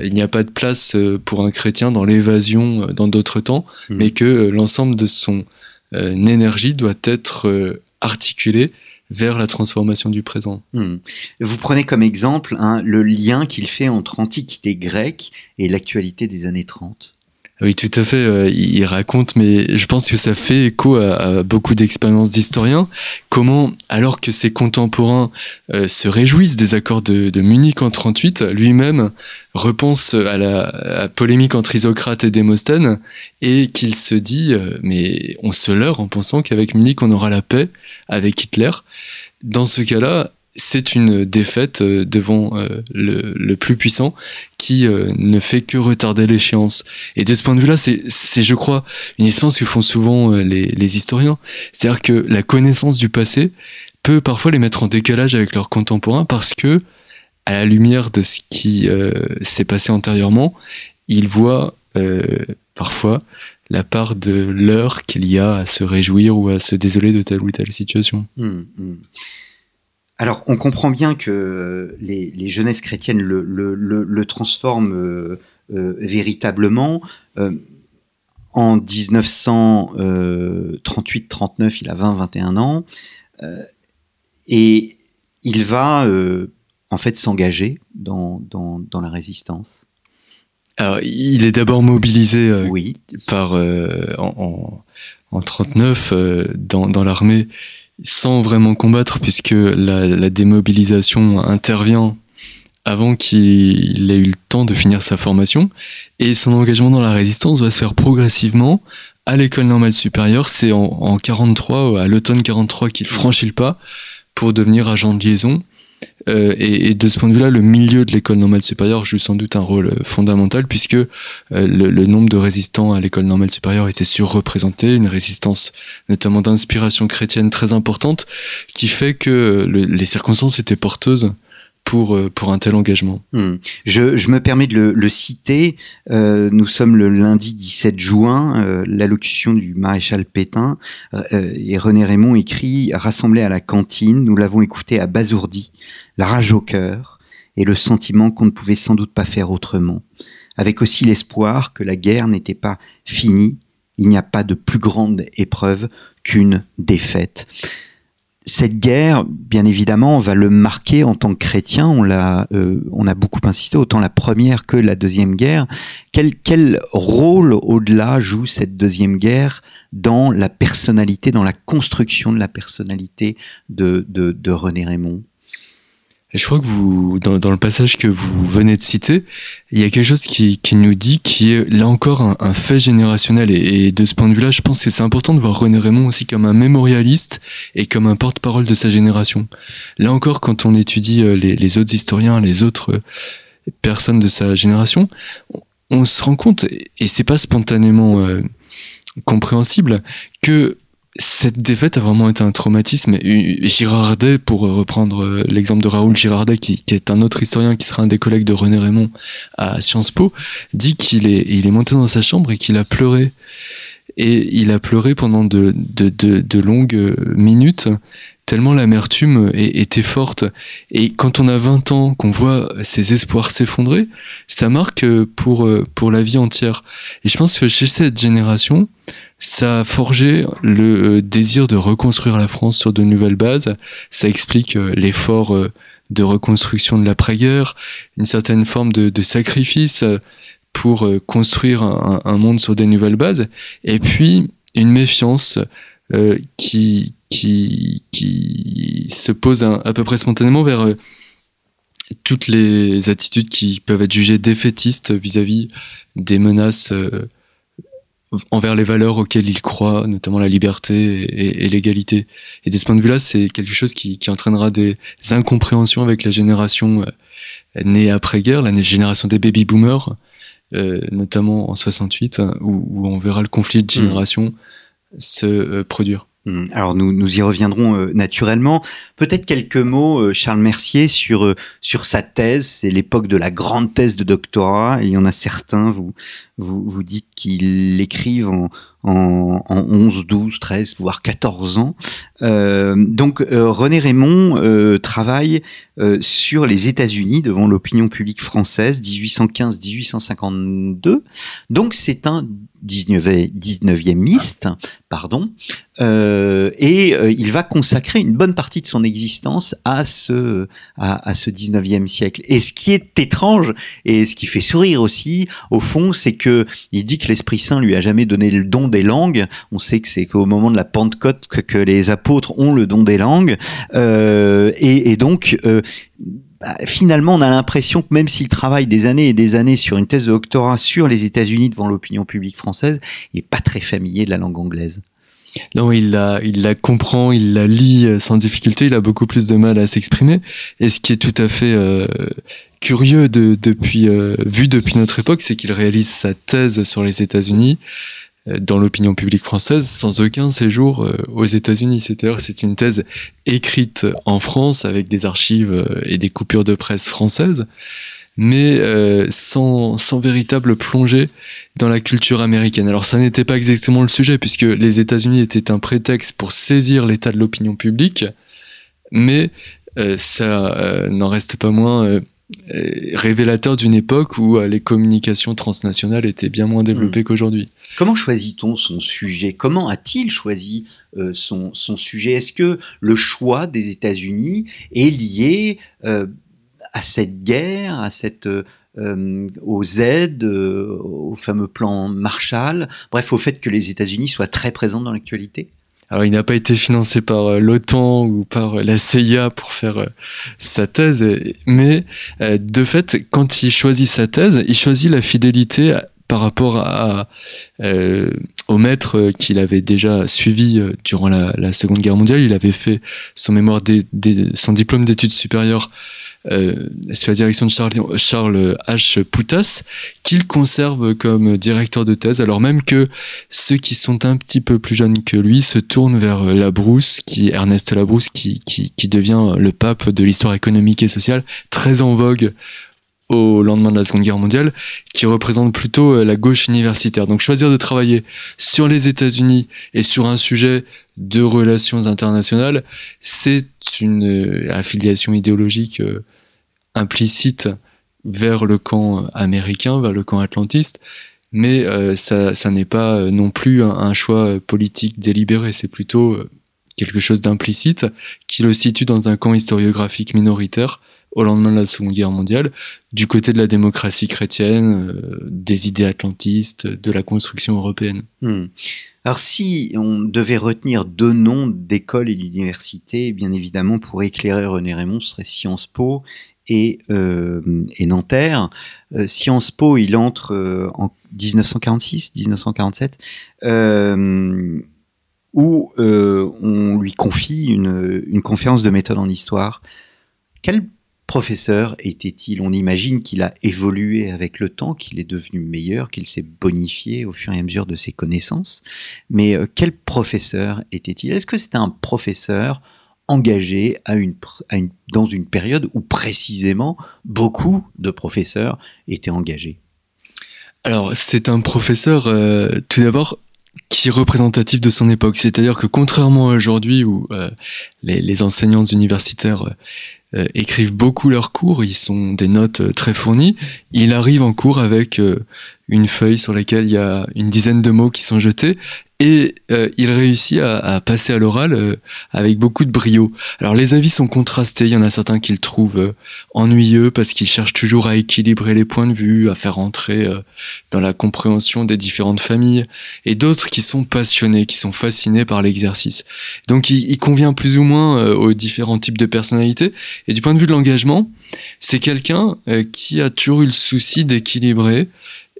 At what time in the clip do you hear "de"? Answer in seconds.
0.42-0.50, 4.96-5.06, 27.00-27.40, 47.24-47.34, 47.54-47.60, 58.10-58.22, 64.14-64.32, 67.12-67.22, 104.64-104.74, 115.14-115.24, 116.94-117.08, 117.28-117.34, 118.04-118.12, 122.28-122.36, 134.66-134.74, 154.42-154.54, 172.32-172.38, 173.70-174.04, 174.08-174.32, 174.32-174.50, 178.76-178.82, 183.92-184.04, 184.28-184.34, 185.34-185.40, 188.64-188.74, 194.18-194.28, 205.82-205.88, 208.44-208.52, 215.44-215.74, 231.66-231.76, 232.92-233.02, 236.10-236.22, 236.98-237.04, 238.92-239.22, 262.70-262.76, 262.96-263.00, 273.82-273.90, 283.28-283.38, 284.14-284.24, 308.80-308.86, 320.70-320.76, 330.26-330.32, 334.24-334.30, 339.46-339.56, 343.28-343.56, 356.64-356.74, 367.32-367.38, 402.40-402.84, 417.66-418.16, 422.04-422.14, 430.10-430.24, 433.90-433.96, 437.70-437.76, 441.16-441.40, 461.70-461.76, 463.52-463.58, 466.86-467.12, 488.82-488.90, 497.86-497.96, 507.98-508.12, 514.80-514.90, 527.82-527.90, 532.84-532.90, 539.06-539.12, 549.18-549.26, 550.54-550.58, 550.66-550.72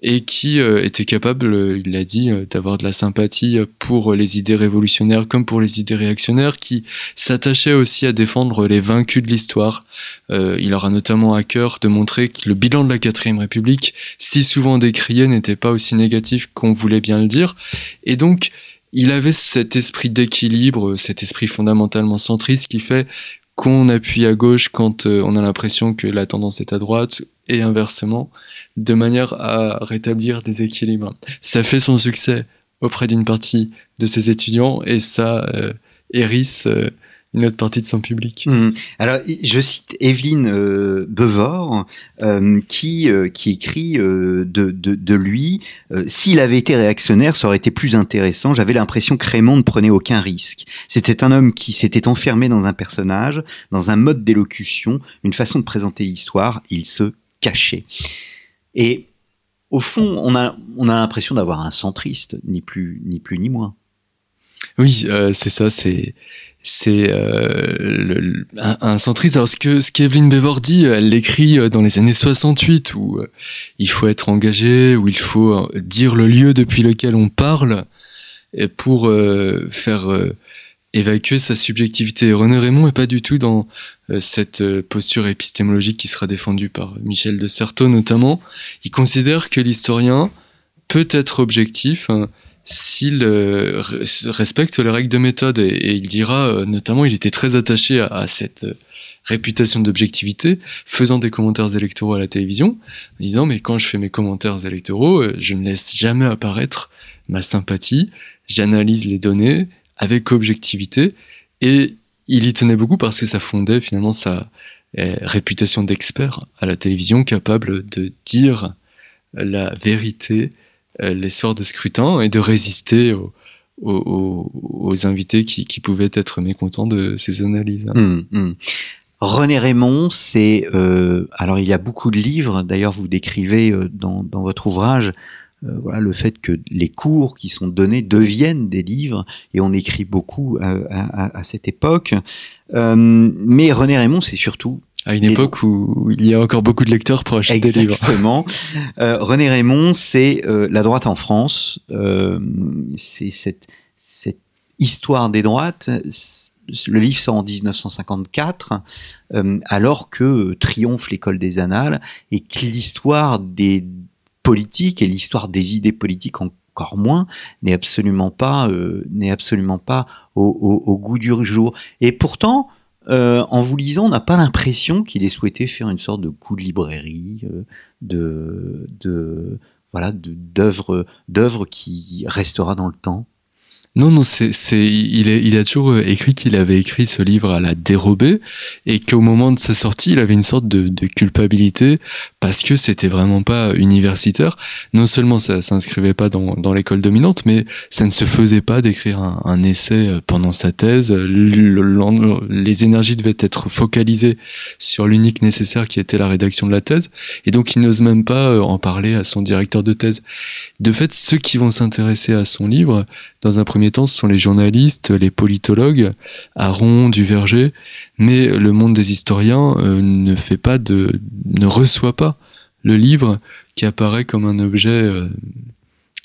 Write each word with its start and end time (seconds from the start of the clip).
et 0.02 0.20
qui 0.22 0.60
euh, 0.60 0.84
était 0.84 1.04
capable, 1.04 1.46
euh, 1.54 1.80
il 1.84 1.92
l'a 1.92 2.04
dit, 2.04 2.30
euh, 2.30 2.46
d'avoir 2.50 2.78
de 2.78 2.84
la 2.84 2.92
sympathie 2.92 3.58
pour 3.78 4.14
les 4.14 4.38
idées 4.38 4.56
révolutionnaires 4.56 5.28
comme 5.28 5.44
pour 5.44 5.60
les 5.60 5.80
idées 5.80 5.94
réactionnaires, 5.94 6.56
qui 6.56 6.84
s'attachait 7.16 7.72
aussi 7.72 8.06
à 8.06 8.12
défendre 8.12 8.66
les 8.66 8.80
vaincus 8.80 9.22
de 9.22 9.28
l'histoire. 9.28 9.84
il 10.30 10.74
aura 10.74 10.90
notamment 10.90 11.34
à 11.34 11.42
cœur 11.42 11.78
de 11.80 11.88
montrer 11.88 12.28
que 12.28 12.48
le 12.48 12.54
bilan 12.54 12.84
de 12.84 12.88
la 12.90 12.98
quatrième 12.98 13.38
République, 13.38 13.94
si 14.18 14.42
souvent 14.44 14.78
décrié, 14.78 15.26
n'était 15.28 15.56
pas 15.56 15.70
aussi 15.70 15.94
négatif 15.94 16.48
qu'on 16.52 16.72
voulait 16.72 17.00
bien 17.00 17.20
le 17.20 17.28
dire. 17.28 17.56
Et 18.04 18.16
donc, 18.16 18.50
il 18.92 19.10
avait 19.10 19.32
cet 19.32 19.76
esprit 19.76 20.10
d'équilibre, 20.10 20.96
cet 20.96 21.22
esprit 21.22 21.46
fondamentalement 21.46 22.18
centriste 22.18 22.68
qui 22.68 22.80
fait 22.80 23.08
qu'on 23.54 23.88
appuie 23.88 24.26
à 24.26 24.34
gauche 24.34 24.68
quand 24.68 25.06
on 25.06 25.36
a 25.36 25.42
l'impression 25.42 25.94
que 25.94 26.06
la 26.06 26.26
tendance 26.26 26.60
est 26.60 26.72
à 26.72 26.78
droite, 26.78 27.22
et 27.48 27.62
inversement, 27.62 28.30
de 28.76 28.94
manière 28.94 29.34
à 29.34 29.84
rétablir 29.84 30.42
des 30.42 30.62
équilibres. 30.62 31.14
Ça 31.42 31.62
fait 31.62 31.80
son 31.80 31.98
succès 31.98 32.46
auprès 32.80 33.06
d'une 33.06 33.24
partie 33.24 33.70
de 33.98 34.06
ses 34.06 34.30
étudiants 34.30 34.82
et 34.82 35.00
ça 35.00 35.44
euh, 35.54 35.72
hérisse 36.12 36.66
euh, 36.66 36.90
une 37.32 37.46
autre 37.46 37.56
partie 37.56 37.82
de 37.82 37.86
son 37.86 38.00
public. 38.00 38.46
Mmh. 38.46 38.70
Alors, 39.00 39.18
je 39.42 39.60
cite 39.60 39.96
Evelyne 39.98 40.46
euh, 40.46 41.04
Bevor, 41.08 41.84
euh, 42.22 42.60
qui, 42.68 43.10
qui 43.32 43.50
écrit 43.50 43.94
de, 43.94 44.46
de, 44.46 44.70
de, 44.70 45.14
lui 45.16 45.60
S'il 46.06 46.38
avait 46.38 46.58
été 46.58 46.76
réactionnaire, 46.76 47.34
ça 47.34 47.48
aurait 47.48 47.56
été 47.56 47.72
plus 47.72 47.96
intéressant. 47.96 48.54
J'avais 48.54 48.72
l'impression 48.72 49.16
que 49.16 49.28
Raymond 49.28 49.56
ne 49.56 49.62
prenait 49.62 49.90
aucun 49.90 50.20
risque. 50.20 50.64
C'était 50.86 51.24
un 51.24 51.32
homme 51.32 51.52
qui 51.52 51.72
s'était 51.72 52.06
enfermé 52.06 52.48
dans 52.48 52.66
un 52.66 52.72
personnage, 52.72 53.42
dans 53.72 53.90
un 53.90 53.96
mode 53.96 54.22
d'élocution, 54.22 55.00
une 55.24 55.32
façon 55.32 55.58
de 55.58 55.64
présenter 55.64 56.04
l'histoire. 56.04 56.62
Il 56.70 56.86
se 56.86 57.14
caché. 57.44 57.84
Et 58.74 59.06
au 59.70 59.80
fond, 59.80 60.18
on 60.22 60.34
a, 60.34 60.56
on 60.78 60.88
a 60.88 60.94
l'impression 60.94 61.34
d'avoir 61.34 61.60
un 61.60 61.70
centriste, 61.70 62.38
ni 62.44 62.62
plus, 62.62 63.02
ni 63.04 63.20
plus 63.20 63.38
ni 63.38 63.50
moins. 63.50 63.74
Oui, 64.78 65.04
euh, 65.08 65.32
c'est 65.32 65.50
ça, 65.50 65.68
c'est 65.68 66.14
c'est 66.66 67.10
euh, 67.12 68.46
un, 68.56 68.96
centriste. 68.96 69.36
Alors 69.36 69.48
ce 69.48 69.56
que 69.56 69.82
ce 69.82 69.92
qu'Evelyn 69.92 70.28
Bever 70.28 70.60
dit, 70.62 70.86
elle 70.86 71.10
l'écrit 71.10 71.58
euh, 71.58 71.68
dans 71.68 71.82
les 71.82 71.98
années 71.98 72.14
68 72.14 72.94
où 72.94 73.20
il 73.78 73.90
faut 73.90 74.08
être 74.08 74.30
engagé, 74.30 74.96
où 74.96 75.06
il 75.06 75.18
faut 75.18 75.70
dire 75.74 76.14
le 76.14 76.26
lieu 76.26 76.54
depuis 76.54 76.82
lequel 76.82 77.16
on 77.16 77.28
parle 77.28 77.84
pour 78.78 79.12
faire 79.70 80.06
évacuer 80.94 81.38
sa 81.38 81.56
subjectivité. 81.56 82.32
René 82.32 82.58
Raymond 82.58 82.88
est 82.88 82.92
pas 82.92 83.06
du 83.06 83.20
tout 83.20 83.36
dans 83.36 83.66
cette 84.20 84.60
euh, 84.60 84.82
posture 84.82 85.26
épistémologique 85.26 85.96
qui 85.96 86.08
sera 86.08 86.26
défendue 86.26 86.68
par 86.68 86.94
Michel 87.02 87.38
de 87.38 87.46
Certeau 87.46 87.88
notamment. 87.88 88.40
Il 88.84 88.90
considère 88.90 89.50
que 89.50 89.60
l'historien 89.60 90.30
peut 90.88 91.08
être 91.10 91.40
objectif 91.40 92.10
hein, 92.10 92.28
s'il 92.64 93.22
euh, 93.22 93.82
respecte 94.26 94.78
les 94.78 94.90
règles 94.90 95.08
de 95.08 95.18
méthode 95.18 95.58
et, 95.58 95.94
il 95.94 96.08
dira 96.08 96.64
notamment 96.66 97.04
il 97.04 97.14
était 97.14 97.30
très 97.30 97.56
attaché 97.56 98.00
à, 98.00 98.06
à 98.06 98.26
cette 98.26 98.66
réputation 99.24 99.80
d'objectivité 99.80 100.58
faisant 100.86 101.18
des 101.18 101.30
commentaires 101.30 101.74
électoraux 101.74 102.14
à 102.14 102.18
la 102.18 102.28
télévision 102.28 102.78
en 103.20 103.22
disant 103.22 103.46
mais 103.46 103.60
quand 103.60 103.78
je 103.78 103.86
fais 103.86 103.98
mes 103.98 104.10
commentaires 104.10 104.64
électoraux 104.66 105.24
je 105.38 105.54
ne 105.54 105.64
laisse 105.64 105.96
jamais 105.96 106.26
apparaître 106.26 106.90
ma 107.28 107.42
sympathie 107.42 108.10
j'analyse 108.46 109.06
les 109.06 109.18
données 109.18 109.68
avec 109.96 110.32
objectivité. 110.32 111.14
Et 111.60 111.94
il 112.26 112.46
y 112.46 112.52
tenait 112.52 112.76
beaucoup 112.76 112.96
parce 112.96 113.20
que 113.20 113.26
ça 113.26 113.40
fondait 113.40 113.80
finalement 113.80 114.12
sa 114.12 114.48
euh, 114.98 115.16
réputation 115.22 115.82
d'expert 115.82 116.46
à 116.58 116.66
la 116.66 116.76
télévision, 116.76 117.24
capable 117.24 117.86
de 117.86 118.12
dire 118.24 118.74
la 119.34 119.74
vérité 119.74 120.52
euh, 121.02 121.12
les 121.12 121.28
de 121.28 121.64
scrutin 121.64 122.20
et 122.20 122.28
de 122.28 122.38
résister 122.38 123.14
aux, 123.82 125.06
invités 125.06 125.44
qui, 125.44 125.80
pouvaient 125.80 126.10
être 126.12 126.40
mécontents 126.40 126.86
de 126.86 127.16
ses 127.16 127.42
analyses. 127.42 127.86
Hum, 127.94 128.24
hum. 128.32 128.54
René 129.20 129.58
Raymond, 129.58 130.10
c'est 130.10 130.68
euh, 130.72 131.26
alors 131.32 131.58
il 131.58 131.66
y 131.66 131.72
a 131.72 131.78
beaucoup 131.78 132.12
de 132.12 132.18
livres. 132.18 132.62
D'ailleurs, 132.62 132.92
vous 132.92 133.08
décrivez 133.08 133.74
dans, 133.90 134.22
dans 134.22 134.42
votre 134.42 134.68
ouvrage 134.68 135.08
euh, 135.08 135.12
voilà, 135.82 136.00
le 136.00 136.12
fait 136.12 136.38
que 136.38 136.60
les 136.70 136.88
cours 136.88 137.34
qui 137.34 137.48
sont 137.48 137.68
donnés 137.68 138.02
deviennent 138.02 138.68
des 138.68 138.82
livres, 138.82 139.24
et 139.52 139.60
on 139.60 139.72
écrit 139.72 140.04
beaucoup 140.04 140.58
à, 140.60 140.70
à, 140.90 141.38
à 141.38 141.44
cette 141.44 141.68
époque. 141.68 142.14
Euh, 142.74 142.94
mais 142.96 143.72
René 143.72 143.96
Raymond, 143.96 144.20
c'est 144.20 144.36
surtout 144.36 144.80
à 145.06 145.14
une 145.14 145.24
époque 145.24 145.62
où 145.62 146.10
il 146.10 146.24
y 146.24 146.34
a 146.34 146.40
encore 146.40 146.62
beaucoup 146.62 146.84
de 146.84 146.90
lecteurs 146.90 147.24
pour 147.24 147.38
acheter 147.38 147.60
des 147.60 147.72
livres. 147.72 147.92
Exactement. 147.92 148.44
euh, 148.98 149.18
René 149.20 149.50
Raymond, 149.50 149.92
c'est 149.92 150.42
euh, 150.48 150.66
la 150.70 150.82
droite 150.82 151.06
en 151.06 151.14
France. 151.14 151.80
Euh, 151.90 152.40
c'est 152.96 153.30
cette, 153.30 153.66
cette 153.96 154.38
histoire 154.78 155.28
des 155.28 155.42
droites. 155.42 155.90
Le 156.88 156.98
livre 156.98 157.18
sort 157.18 157.34
en 157.34 157.42
1954, 157.42 158.80
euh, 159.34 159.60
alors 159.66 160.08
que 160.08 160.54
triomphe 160.54 161.10
l'école 161.10 161.38
des 161.38 161.58
annales 161.58 162.00
et 162.30 162.40
que 162.40 162.60
l'histoire 162.60 163.38
des 163.38 163.86
politique 164.44 165.02
et 165.02 165.06
l'histoire 165.06 165.48
des 165.48 165.74
idées 165.74 165.92
politiques 165.92 166.40
encore 166.40 166.96
moins 166.96 167.26
n'est 167.62 167.72
absolument 167.72 168.30
pas 168.30 168.68
euh, 168.68 169.04
n'est 169.10 169.32
absolument 169.32 169.78
pas 169.78 170.06
au, 170.36 170.98
goût 170.98 171.18
du 171.18 171.32
jour. 171.42 171.74
Et 172.00 172.12
pourtant, 172.12 172.68
euh, 173.08 173.44
en 173.50 173.60
vous 173.60 173.76
lisant, 173.76 174.06
on 174.06 174.08
n'a 174.10 174.20
pas 174.20 174.36
l'impression 174.36 175.02
qu'il 175.02 175.24
ait 175.24 175.28
souhaité 175.30 175.66
faire 175.66 175.88
une 175.88 175.98
sorte 175.98 176.20
de 176.20 176.28
coup 176.28 176.54
de 176.54 176.62
librairie, 176.62 177.40
euh, 177.44 177.64
de, 178.02 178.86
de 179.00 179.58
voilà, 179.92 180.12
d'œuvre 180.12 181.06
d'œuvre 181.28 181.64
qui 181.64 182.24
restera 182.28 182.74
dans 182.74 182.86
le 182.86 182.94
temps. 182.94 183.26
Non, 183.96 184.10
non, 184.10 184.24
c'est, 184.24 184.52
c'est, 184.52 184.84
il, 184.84 185.28
est, 185.28 185.40
il 185.40 185.56
a 185.56 185.62
toujours 185.62 185.92
euh, 185.92 186.02
écrit 186.04 186.34
qu'il 186.34 186.56
avait 186.56 186.80
écrit 186.80 187.06
ce 187.06 187.22
livre 187.22 187.52
à 187.52 187.60
la 187.60 187.76
dérobée 187.76 188.40
et 188.86 188.98
qu'au 188.98 189.20
moment 189.20 189.52
de 189.52 189.58
sa 189.60 189.72
sortie, 189.72 190.10
il 190.12 190.18
avait 190.18 190.34
une 190.34 190.42
sorte 190.42 190.66
de, 190.66 190.88
de 190.88 191.06
culpabilité 191.06 192.00
parce 192.40 192.62
que 192.62 192.76
c'était 192.76 193.06
vraiment 193.06 193.44
pas 193.44 193.72
universitaire. 193.72 194.56
Non 194.94 195.06
seulement 195.06 195.38
ça 195.38 195.62
s'inscrivait 195.62 196.12
pas 196.12 196.28
dans, 196.28 196.54
dans 196.56 196.72
l'école 196.72 197.02
dominante, 197.02 197.46
mais 197.46 197.66
ça 197.88 198.04
ne 198.04 198.10
se 198.10 198.24
faisait 198.24 198.62
pas 198.62 198.82
d'écrire 198.82 199.20
un, 199.20 199.40
un 199.44 199.62
essai 199.62 200.08
euh, 200.08 200.20
pendant 200.26 200.50
sa 200.50 200.72
thèse. 200.72 201.12
les 201.12 202.84
énergies 202.84 203.14
devaient 203.14 203.36
être 203.38 203.68
focalisées 203.68 204.38
sur 204.80 205.06
l'unique 205.06 205.40
nécessaire 205.40 205.86
qui 205.86 206.00
était 206.00 206.18
la 206.18 206.26
rédaction 206.26 206.66
de 206.66 206.72
la 206.72 206.80
thèse. 206.80 207.10
Et 207.46 207.52
donc, 207.52 207.76
il 207.76 207.82
n'ose 207.82 208.00
même 208.00 208.24
pas 208.24 208.48
euh, 208.48 208.60
en 208.60 208.78
parler 208.78 209.14
à 209.14 209.22
son 209.22 209.40
directeur 209.40 209.84
de 209.84 209.92
thèse. 209.92 210.22
De 210.80 210.90
fait, 210.90 211.14
ceux 211.14 211.38
qui 211.38 211.58
vont 211.58 211.70
s'intéresser 211.70 212.32
à 212.32 212.44
son 212.44 212.66
livre, 212.66 213.06
dans 213.44 213.60
un 213.60 213.64
premier 213.64 213.83
ce 213.94 214.06
sont 214.06 214.26
les 214.26 214.38
journalistes, 214.38 215.10
les 215.10 215.30
politologues, 215.30 216.12
Aron, 216.54 217.08
Duverger, 217.08 217.72
mais 218.18 218.46
le 218.46 218.72
monde 218.72 218.94
des 218.94 219.12
historiens 219.12 219.76
euh, 219.78 220.00
ne 220.02 220.34
fait 220.36 220.56
pas 220.56 220.78
de, 220.78 221.20
ne 221.44 221.66
reçoit 221.66 222.16
pas 222.16 222.36
le 222.82 222.96
livre 222.96 223.40
qui 223.74 223.86
apparaît 223.86 224.24
comme 224.24 224.44
un 224.44 224.58
objet 224.58 224.90
euh, 224.90 225.24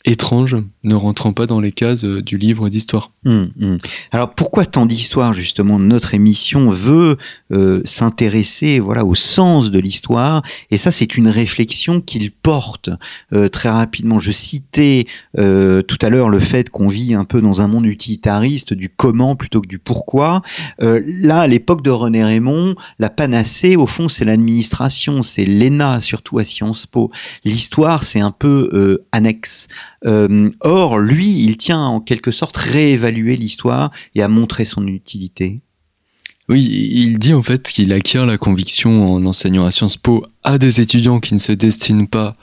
étrange, 0.10 0.58
ne 0.84 0.96
rentrant 0.96 1.34
pas 1.34 1.46
dans 1.46 1.60
les 1.60 1.72
cases 1.72 2.04
euh, 2.04 2.22
du 2.22 2.38
livre 2.38 2.70
d'histoire. 2.70 3.12
Hum, 3.26 3.52
hum. 3.62 3.78
Alors 4.12 4.34
pourquoi 4.34 4.66
tant 4.66 4.86
d'histoire 4.86 5.34
justement 5.34 5.78
Notre 5.78 6.14
émission 6.14 6.70
veut 6.70 7.18
euh, 7.52 7.82
s'intéresser 7.86 8.80
voilà 8.80 9.06
au 9.06 9.14
sens 9.14 9.72
de 9.72 9.80
l'histoire? 9.80 10.42
Et 10.72 10.78
ça 10.78 10.92
c'est 10.92 11.18
une 11.18 11.28
réflexion 11.28 12.02
qu'il 12.02 12.32
porte 12.32 12.90
euh, 13.34 13.50
très 13.50 13.70
rapidement. 13.70 14.20
Je 14.20 14.32
citais 14.32 15.06
tout 15.36 15.98
à 16.02 16.10
l'heure 16.10 16.30
le 16.30 16.40
fait 16.40 16.70
qu'on 16.70 16.88
vit 16.88 17.14
un 17.14 17.24
peu 17.24 17.42
dans 17.42 17.62
un 17.62 17.68
monde 17.68 17.86
utilitariste 17.86 18.74
du 18.74 18.90
comment 18.90 19.36
plutôt 19.36 19.62
que 19.62 19.68
du 19.68 19.80
pourquoi. 19.80 20.42
Là 20.80 21.42
à 21.42 21.48
l'époque 21.48 21.82
de 21.82 21.90
René 21.90 22.24
Raymond, 22.24 22.76
la 23.00 23.10
panacée 23.10 23.76
au 23.76 23.86
fond 23.86 24.10
c'est 24.10 24.26
l'administration, 24.26 25.22
c'est 25.22 25.46
l'ENA 25.46 26.02
surtout 26.02 26.40
à 26.40 26.46
Sciences 26.46 26.86
Po. 26.86 27.12
L'histoire 27.44 28.04
c'est 28.04 28.20
un 28.20 28.32
peu 28.32 29.00
annexe. 29.12 29.68
Euh, 30.06 30.50
or, 30.62 31.00
lui, 31.00 31.44
il 31.44 31.58
tient 31.58 31.80
en 31.80 32.00
quelque 32.00 32.32
sorte 32.32 32.58
réévaluer 32.58 33.36
l'histoire 33.36 33.92
et 34.16 34.24
à 34.24 34.28
montrer 34.28 34.66
son 34.66 34.88
utilité. 34.88 35.62
Oui, 36.48 36.64
il 36.92 37.20
dit 37.20 37.34
en 37.36 37.44
fait 37.44 37.72
qu'il 37.72 37.94
acquiert 37.94 38.26
la 38.26 38.40
conviction 38.40 39.14
en 39.14 39.26
enseignant 39.26 39.66
à 39.66 39.72
Sciences 39.72 39.98
Po 39.98 40.26
à 40.44 40.58
des 40.58 40.82
étudiants 40.82 41.20
qui 41.20 41.36
ne 41.36 41.40
se 41.40 41.52
destinent 41.52 42.08
pas 42.08 42.34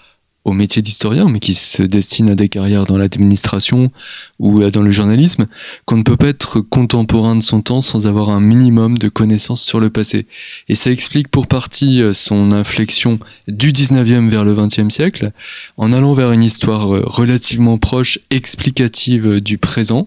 au 0.46 0.52
métier 0.52 0.80
d'historien, 0.80 1.28
mais 1.28 1.40
qui 1.40 1.54
se 1.54 1.82
destinent 1.82 2.30
à 2.30 2.34
des 2.36 2.48
carrières 2.48 2.86
dans 2.86 2.96
l'administration 2.96 3.90
ou 4.38 4.62
dans 4.70 4.82
le 4.82 4.92
journalisme, 4.92 5.46
qu'on 5.86 5.96
ne 5.96 6.04
peut 6.04 6.16
pas 6.16 6.28
être 6.28 6.60
contemporain 6.60 7.34
de 7.34 7.42
son 7.42 7.62
temps 7.62 7.80
sans 7.80 8.06
avoir 8.06 8.30
un 8.30 8.40
minimum 8.40 8.96
de 8.96 9.08
connaissances 9.08 9.62
sur 9.62 9.80
le 9.80 9.90
passé. 9.90 10.26
Et 10.68 10.76
ça 10.76 10.92
explique 10.92 11.28
pour 11.28 11.48
partie 11.48 12.00
euh, 12.00 12.12
son 12.12 12.52
inflexion 12.52 13.18
du 13.48 13.72
19e 13.72 14.28
vers 14.28 14.44
le 14.44 14.54
20e 14.54 14.90
siècle, 14.90 15.32
en 15.78 15.92
allant 15.92 16.14
vers 16.14 16.30
une 16.30 16.44
histoire 16.44 16.94
euh, 16.94 17.02
relativement 17.04 17.78
proche, 17.78 18.20
explicative 18.30 19.26
euh, 19.26 19.40
du 19.40 19.58
présent. 19.58 20.06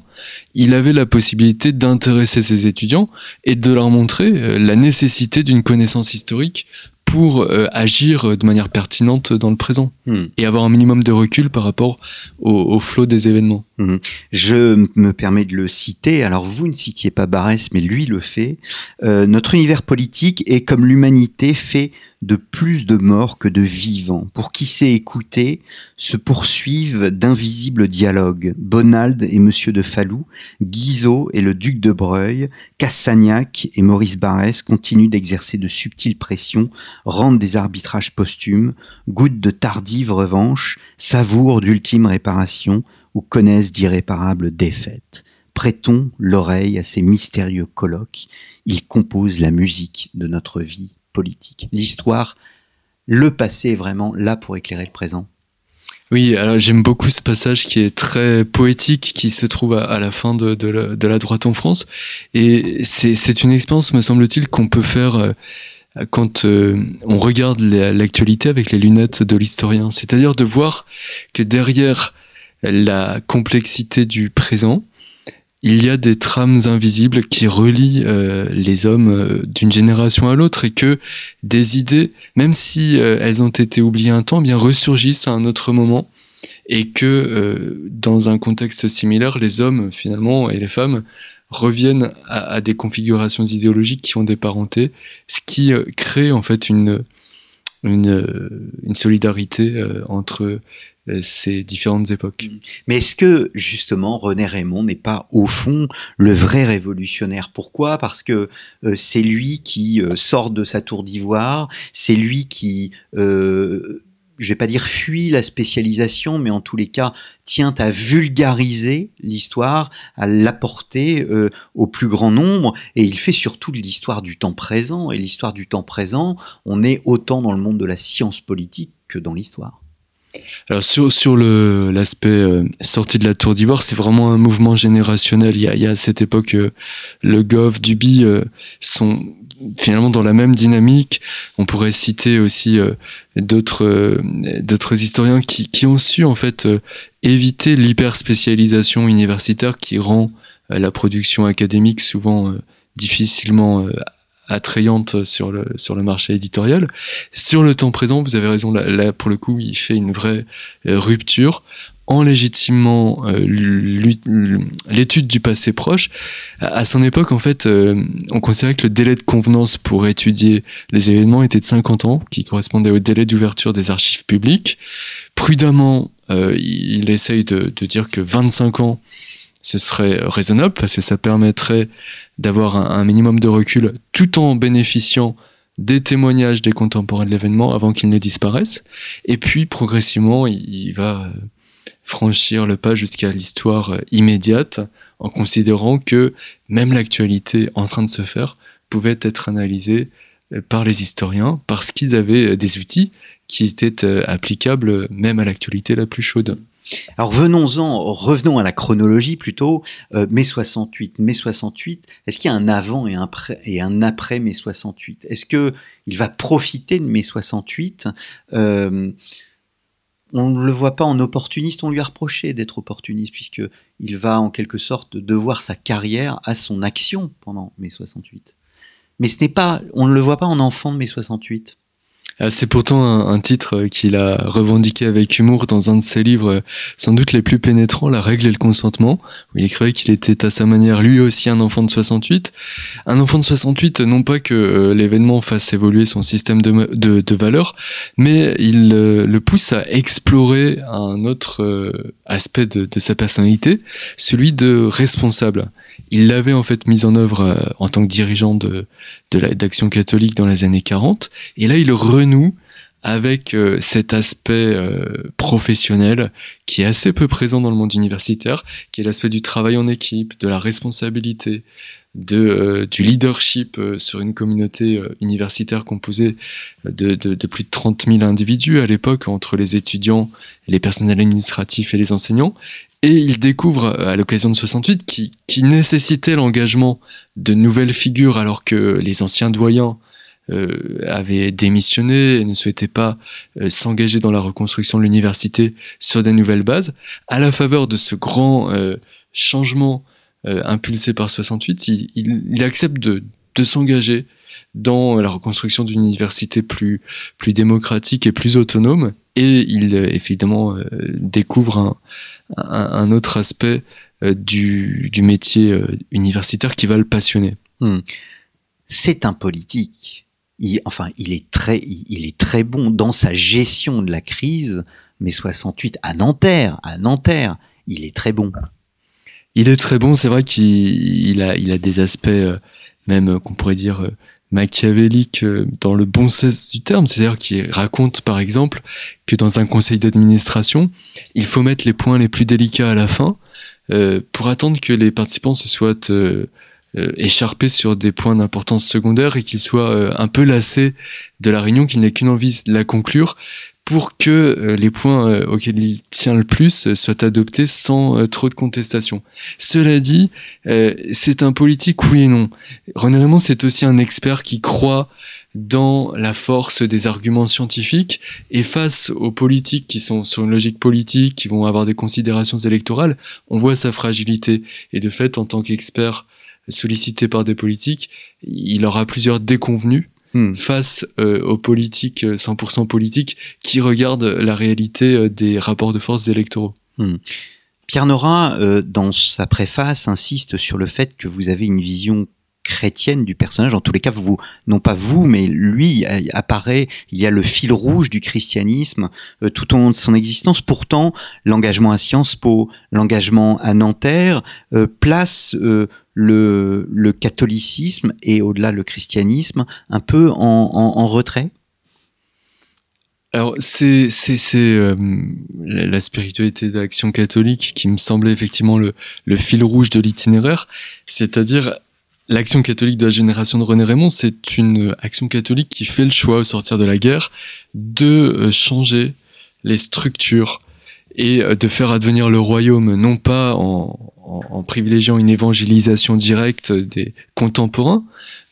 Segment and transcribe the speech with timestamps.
[0.55, 3.09] Il avait la possibilité d'intéresser ses étudiants
[3.43, 6.65] et de leur montrer la nécessité d'une connaissance historique
[7.09, 10.23] pour euh, agir de manière pertinente dans le présent hmm.
[10.37, 11.97] et avoir un minimum de recul par rapport
[12.39, 13.65] au, flot des événements.
[13.77, 13.97] Hmm.
[14.31, 16.23] Je me permets de le citer.
[16.23, 18.57] Alors vous ne citiez pas Barès, mais lui le fait.
[19.03, 24.27] Euh, notre univers politique est comme l'humanité fait de plus de morts que de vivants.
[24.33, 25.61] Pour qui sait écouter,
[25.95, 28.53] se poursuivent d'invisibles dialogues.
[28.57, 30.25] Bonald et Monsieur de Falou,
[30.61, 36.69] Guizot et le duc de Breuil, Cassagnac et Maurice Barrès continuent d'exercer de subtiles pressions,
[37.05, 38.73] rendent des arbitrages posthumes,
[39.07, 42.83] goûtent de tardives revanches, savourent d'ultimes réparations
[43.15, 45.23] ou connaissent d'irréparables défaites.
[45.53, 48.27] Prêtons l'oreille à ces mystérieux colloques.
[48.65, 51.67] Ils composent la musique de notre vie politique.
[51.71, 52.35] L'histoire,
[53.05, 55.27] le passé est vraiment là pour éclairer le présent.
[56.11, 60.09] Oui, alors j'aime beaucoup ce passage qui est très poétique, qui se trouve à, la
[60.09, 60.55] fin de,
[61.07, 61.85] la, droite en France.
[62.33, 65.33] Et c'est une expérience, me semble-t-il, qu'on peut faire euh,
[66.09, 69.91] quand euh, on regarde l'actualité avec les lunettes de l'historien.
[69.91, 70.87] C'est-à-dire de voir
[71.33, 72.15] que derrière
[72.63, 74.83] la complexité du présent,
[75.61, 80.35] il y a des trames invisibles qui relient euh, les hommes euh, d'une génération à
[80.35, 80.99] l'autre et que
[81.43, 85.43] des idées, même si euh, elles ont été oubliées un temps, bien ressurgissent à un
[85.43, 86.09] autre moment
[86.67, 91.03] et que dans un contexte similaire, les hommes finalement et les femmes
[91.49, 94.91] reviennent à, des configurations idéologiques qui ont des parentés,
[95.27, 97.03] ce qui crée en fait une
[97.83, 98.23] une,
[98.93, 100.59] solidarité entre
[101.21, 102.49] ces différentes époques.
[102.87, 107.51] Mais est-ce que justement René Raymond n'est pas au fond le vrai révolutionnaire?
[107.53, 107.97] Pourquoi?
[107.97, 108.49] Parce que
[108.83, 114.55] euh, c'est lui qui euh, sort de sa tour d'ivoire, c'est lui qui je vais
[114.55, 117.11] pas dire fuit la spécialisation, mais en tous les cas
[117.43, 121.27] tient à vulgariser l'histoire, à l'apporter
[121.75, 125.11] au plus grand nombre, et il fait surtout l'histoire du temps présent.
[125.11, 128.93] Et l'histoire du temps présent, on est autant dans le monde de la science politique
[129.09, 129.81] que dans l'histoire.
[130.69, 135.55] Alors sur, sur l'aspect euh, sortie de la tour d'ivoire, c'est vraiment un mouvement générationnel.
[135.55, 136.69] Il y a, à cette époque euh,
[137.21, 138.43] le Gov, Duby euh,
[138.79, 139.25] sont
[139.77, 141.21] finalement dans la même dynamique.
[141.57, 142.79] On pourrait citer aussi
[143.35, 144.21] d'autres
[144.61, 146.65] d'autres historiens qui, qui ont su en fait
[147.23, 150.31] éviter l'hyper spécialisation universitaire qui rend
[150.69, 152.53] la production académique souvent
[152.95, 153.85] difficilement
[154.49, 156.87] attrayante sur le, sur le marché éditorial.
[157.31, 160.45] Sur le temps présent, vous avez raison, là, pour le coup, il fait une vraie
[160.87, 161.63] euh, rupture
[162.07, 163.37] en légitimement euh,
[164.87, 166.09] l'étude du passé proche.
[166.59, 170.63] À son époque, en fait, euh, on considérait que le délai de convenance pour étudier
[170.91, 174.79] les événements était de 50 ans, qui correspondait au délai d'ouverture des archives publiques.
[175.35, 178.99] Prudemment, il essaye de, de dire que 25 ans,
[179.61, 181.89] ce serait raisonnable parce que ça permettrait
[182.39, 185.35] d'avoir un, minimum de recul tout en bénéficiant
[185.77, 188.83] des témoignages des contemporains de l'événement avant qu'ils ne disparaissent.
[189.25, 191.31] Et puis progressivement, il, va
[192.03, 194.79] franchir le pas jusqu'à l'histoire immédiate
[195.19, 196.33] en considérant que
[196.69, 198.57] même l'actualité en train de se faire
[198.89, 200.09] pouvait être analysée
[200.67, 203.11] par les historiens parce qu'ils avaient des outils
[203.47, 206.57] qui étaient euh, applicables même à l'actualité la plus chaude.
[207.17, 209.83] Alors venons-en, revenons à la chronologie plutôt.
[210.13, 212.05] Euh, mai 68, mai 68.
[212.27, 215.73] Est-ce qu'il y a un avant et un, après, mai 68 Est-ce que
[216.07, 218.07] il va profiter de mai 68
[218.53, 219.11] euh,
[220.33, 221.83] On ne le voit pas en opportuniste.
[221.83, 223.61] On lui a reproché d'être opportuniste puisque
[223.99, 228.55] il va en quelque sorte devoir sa carrière à son action pendant mai 68.
[229.19, 231.77] Mais ce n'est pas, on ne le voit pas en enfant de mai 68.
[232.41, 236.63] Ah, c'est pourtant un, titre qu'il a revendiqué avec humour dans un de ses livres
[236.97, 239.19] sans doute les plus pénétrants, La règle et le consentement,
[239.53, 242.53] où il écrivait qu'il était à sa manière lui aussi un enfant de 68.
[243.07, 247.35] Un enfant de 68, non pas que euh, l'événement fasse évoluer son système de, de,
[247.35, 247.75] valeurs,
[248.17, 253.79] mais il euh, le pousse à explorer un autre euh, aspect de, sa personnalité,
[254.17, 255.71] celui de responsable.
[256.11, 258.57] Il l'avait en fait mis en œuvre en tant que dirigeant
[259.31, 262.55] d'Action catholique dans les années 40, et là il renoue
[263.01, 264.75] avec euh, cet aspect
[265.37, 266.31] professionnel
[266.65, 269.87] qui est assez peu présent dans le monde universitaire, qui est l'aspect du travail en
[269.87, 271.63] équipe, de la responsabilité,
[272.15, 276.35] du leadership sur une communauté universitaire composée
[276.83, 280.29] de, plus de 30 000 individus à l'époque, entre les étudiants,
[280.67, 282.55] les personnels administratifs et les enseignants,
[283.01, 286.99] et il découvre à l'occasion de 68 qui, qui nécessitait l'engagement
[287.37, 289.97] de nouvelles figures alors que les anciens doyens
[290.49, 293.17] euh, avaient démissionné et ne souhaitaient pas
[293.61, 296.93] euh, s'engager dans la reconstruction de l'université sur des nouvelles bases.
[297.27, 298.97] À la faveur de ce grand euh,
[299.31, 300.03] changement
[300.47, 303.23] euh, impulsé par 68, il, il, il accepte de,
[303.55, 304.25] de s'engager
[304.75, 307.01] dans la reconstruction d'une université plus,
[307.37, 309.13] plus démocratique et plus autonome.
[309.39, 310.75] Et il, évidemment,
[311.19, 311.97] découvre un,
[312.57, 313.83] un, autre aspect
[314.23, 317.55] euh, du, du, métier euh, universitaire qui va le passionner.
[317.79, 317.99] Hmm.
[318.87, 320.27] C'est un politique.
[320.57, 324.83] Il, enfin, il est très, il est très bon dans sa gestion de la crise.
[325.21, 328.51] Mais 68 à Nanterre, à Nanterre, il est très bon.
[329.55, 330.15] Il est très bon.
[330.15, 332.57] C'est vrai qu'il a, il a des aspects euh,
[333.07, 334.11] même qu'on pourrait dire
[334.51, 335.45] machiavélique
[335.79, 338.81] dans le bon sens du terme, c'est-à-dire qui raconte par exemple
[339.25, 340.89] que dans un conseil d'administration,
[341.35, 343.37] il faut mettre les points les plus délicats à la fin
[343.91, 346.47] euh, pour attendre que les participants se soient euh,
[346.97, 350.93] euh écharpés sur des points d'importance secondaire et qu'ils soient euh, un peu lassés
[351.39, 353.35] de la réunion, qu'ils n'aient qu'une envie de la conclure
[353.85, 358.53] pour que euh, les points auxquels il tient le plus soient adoptés sans trop de
[358.53, 359.23] contestation.
[359.57, 360.29] Cela dit,
[361.11, 362.49] c'est un politique oui et non.
[362.95, 365.09] René Raymond, c'est aussi un expert qui croit
[365.55, 368.21] dans la force des arguments scientifiques
[368.51, 372.59] et face aux politiques qui sont sur une logique politique, qui vont avoir des considérations
[372.59, 373.17] électorales,
[373.49, 374.63] on voit sa fragilité.
[374.93, 376.25] Et de fait, en tant qu'expert
[376.69, 378.09] sollicité par des politiques,
[378.41, 380.53] il aura plusieurs déconvenus Hmm.
[380.53, 385.97] face euh, aux politiques 100% euh, politiques qui regardent la réalité euh, des rapports de
[385.97, 386.75] force électoraux.
[386.99, 387.15] Hmm.
[387.87, 392.27] Pierre Nora, euh, dans sa préface, insiste sur le fait que vous avez une vision
[392.69, 393.73] chrétienne du personnage.
[393.73, 396.87] En tous les cas, vous, non pas vous, mais lui apparaît.
[397.11, 399.09] Il y a le fil rouge du christianisme
[399.43, 400.61] euh, tout au long de son existence.
[400.61, 401.13] Pourtant,
[401.45, 405.87] l'engagement à Sciences Po, l'engagement à Nanterre euh, place euh,
[406.19, 411.49] le, catholicisme et au-delà le christianisme un peu en, retrait?
[413.31, 414.09] Alors c'est
[414.55, 414.95] euh,
[415.63, 418.93] la spiritualité d'action catholique qui me semblait effectivement le
[419.25, 420.67] le fil rouge de l'itinéraire,
[421.05, 421.79] c'est-à-dire
[422.31, 426.11] L'action catholique de la génération de René Raymond, c'est une action catholique qui fait le
[426.11, 427.31] choix au sortir de la guerre
[427.73, 429.15] de euh, changer
[429.63, 430.61] les structures
[431.15, 433.97] et euh, de faire advenir le royaume, non pas en,
[434.67, 438.03] privilégiant une évangélisation directe des contemporains,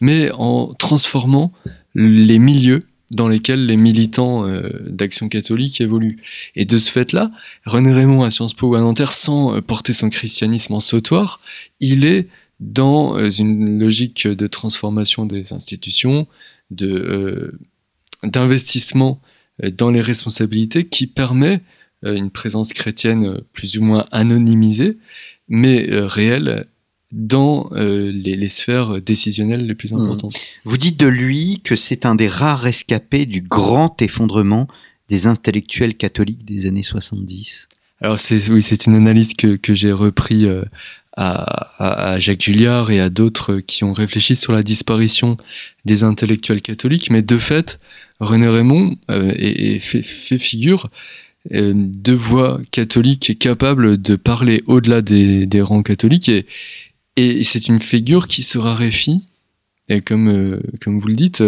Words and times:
mais 0.01 0.31
en 0.31 0.73
transformant 0.73 1.51
les 1.93 2.39
milieux 2.39 2.81
dans 3.11 3.27
lesquels 3.27 3.67
les 3.67 3.77
militants 3.77 4.47
euh, 4.47 4.69
d'action 4.87 5.29
catholique 5.29 5.79
évoluent. 5.79 6.17
Et 6.55 6.65
de 6.65 6.77
ce 6.79 6.89
fait-là, 6.89 7.29
René 7.65 7.93
Raymond 7.93 8.23
à 8.23 8.31
Sciences 8.31 8.55
Po 8.55 8.69
ou 8.69 8.75
à 8.75 8.79
Nanterre, 8.79 9.11
sans 9.11 9.61
porter 9.61 9.93
son 9.93 10.09
christianisme 10.09 10.73
en 10.73 10.79
sautoir, 10.79 11.39
il 11.79 12.05
est 12.05 12.27
dans 12.59 13.17
euh, 13.17 13.29
une 13.29 13.79
logique 13.79 14.27
de 14.27 14.47
transformation 14.47 15.25
des 15.25 15.53
institutions, 15.53 16.27
de 16.71 16.87
euh, 16.87 17.59
d'investissement 18.23 19.21
euh, 19.63 19.71
dans 19.71 19.91
les 19.91 20.01
responsabilités 20.01 20.85
qui 20.85 21.07
permet 21.07 21.61
une 22.03 22.29
présence 22.29 22.73
chrétienne 22.73 23.39
plus 23.53 23.77
ou 23.77 23.83
moins 23.83 24.05
anonymisée, 24.11 24.97
mais 25.47 25.87
réelle 25.89 26.67
dans 27.11 27.69
les, 27.73 28.11
les, 28.11 28.47
sphères 28.47 29.01
décisionnelles 29.01 29.65
les 29.65 29.75
plus 29.75 29.93
mmh. 29.93 29.99
importantes. 29.99 30.39
Vous 30.63 30.77
dites 30.77 30.99
de 30.99 31.07
lui 31.07 31.61
que 31.63 31.75
c'est 31.75 32.05
un 32.05 32.15
des 32.15 32.27
rares 32.27 32.59
rescapés 32.59 33.25
du 33.25 33.41
grand 33.41 34.01
effondrement 34.01 34.67
des 35.09 35.25
intellectuels 35.25 35.95
catholiques 35.95 36.45
des 36.45 36.67
années 36.67 36.83
70. 36.83 37.69
Alors 38.01 38.19
c'est 38.19 38.49
oui, 38.49 38.61
c'est 38.61 38.85
une 38.85 38.95
analyse 38.95 39.33
que, 39.33 39.55
que 39.55 39.73
j'ai 39.73 39.91
repris 39.91 40.45
euh, 40.45 40.63
à, 41.15 42.13
à, 42.13 42.19
Jacques 42.19 42.43
Julliard 42.43 42.91
et 42.91 42.99
à 42.99 43.09
d'autres 43.09 43.59
qui 43.59 43.83
ont 43.83 43.93
réfléchi 43.93 44.35
sur 44.35 44.53
la 44.53 44.63
disparition 44.63 45.37
des 45.85 46.03
intellectuels 46.03 46.61
catholiques, 46.61 47.09
mais 47.09 47.21
de 47.21 47.37
fait, 47.37 47.79
René 48.19 48.47
Raymond 48.47 48.97
euh, 49.09 49.31
est, 49.35 49.79
fait, 49.79 50.03
fait, 50.03 50.37
figure 50.37 50.85
euh, 50.85 50.89
de 51.51 52.13
voix 52.13 52.59
catholique 52.71 53.39
capable 53.39 54.01
de 54.01 54.15
parler 54.15 54.63
au-delà 54.67 55.01
des, 55.01 55.61
rangs 55.61 55.83
catholiques, 55.83 56.29
et, 57.15 57.43
c'est 57.43 57.67
une 57.67 57.79
figure 57.79 58.27
qui 58.27 58.43
se 58.43 58.57
raréfie, 58.57 59.23
et 59.89 60.01
comme, 60.01 60.29
euh, 60.29 60.59
comme 60.81 60.99
vous 60.99 61.07
le 61.07 61.15
dites, 61.15 61.43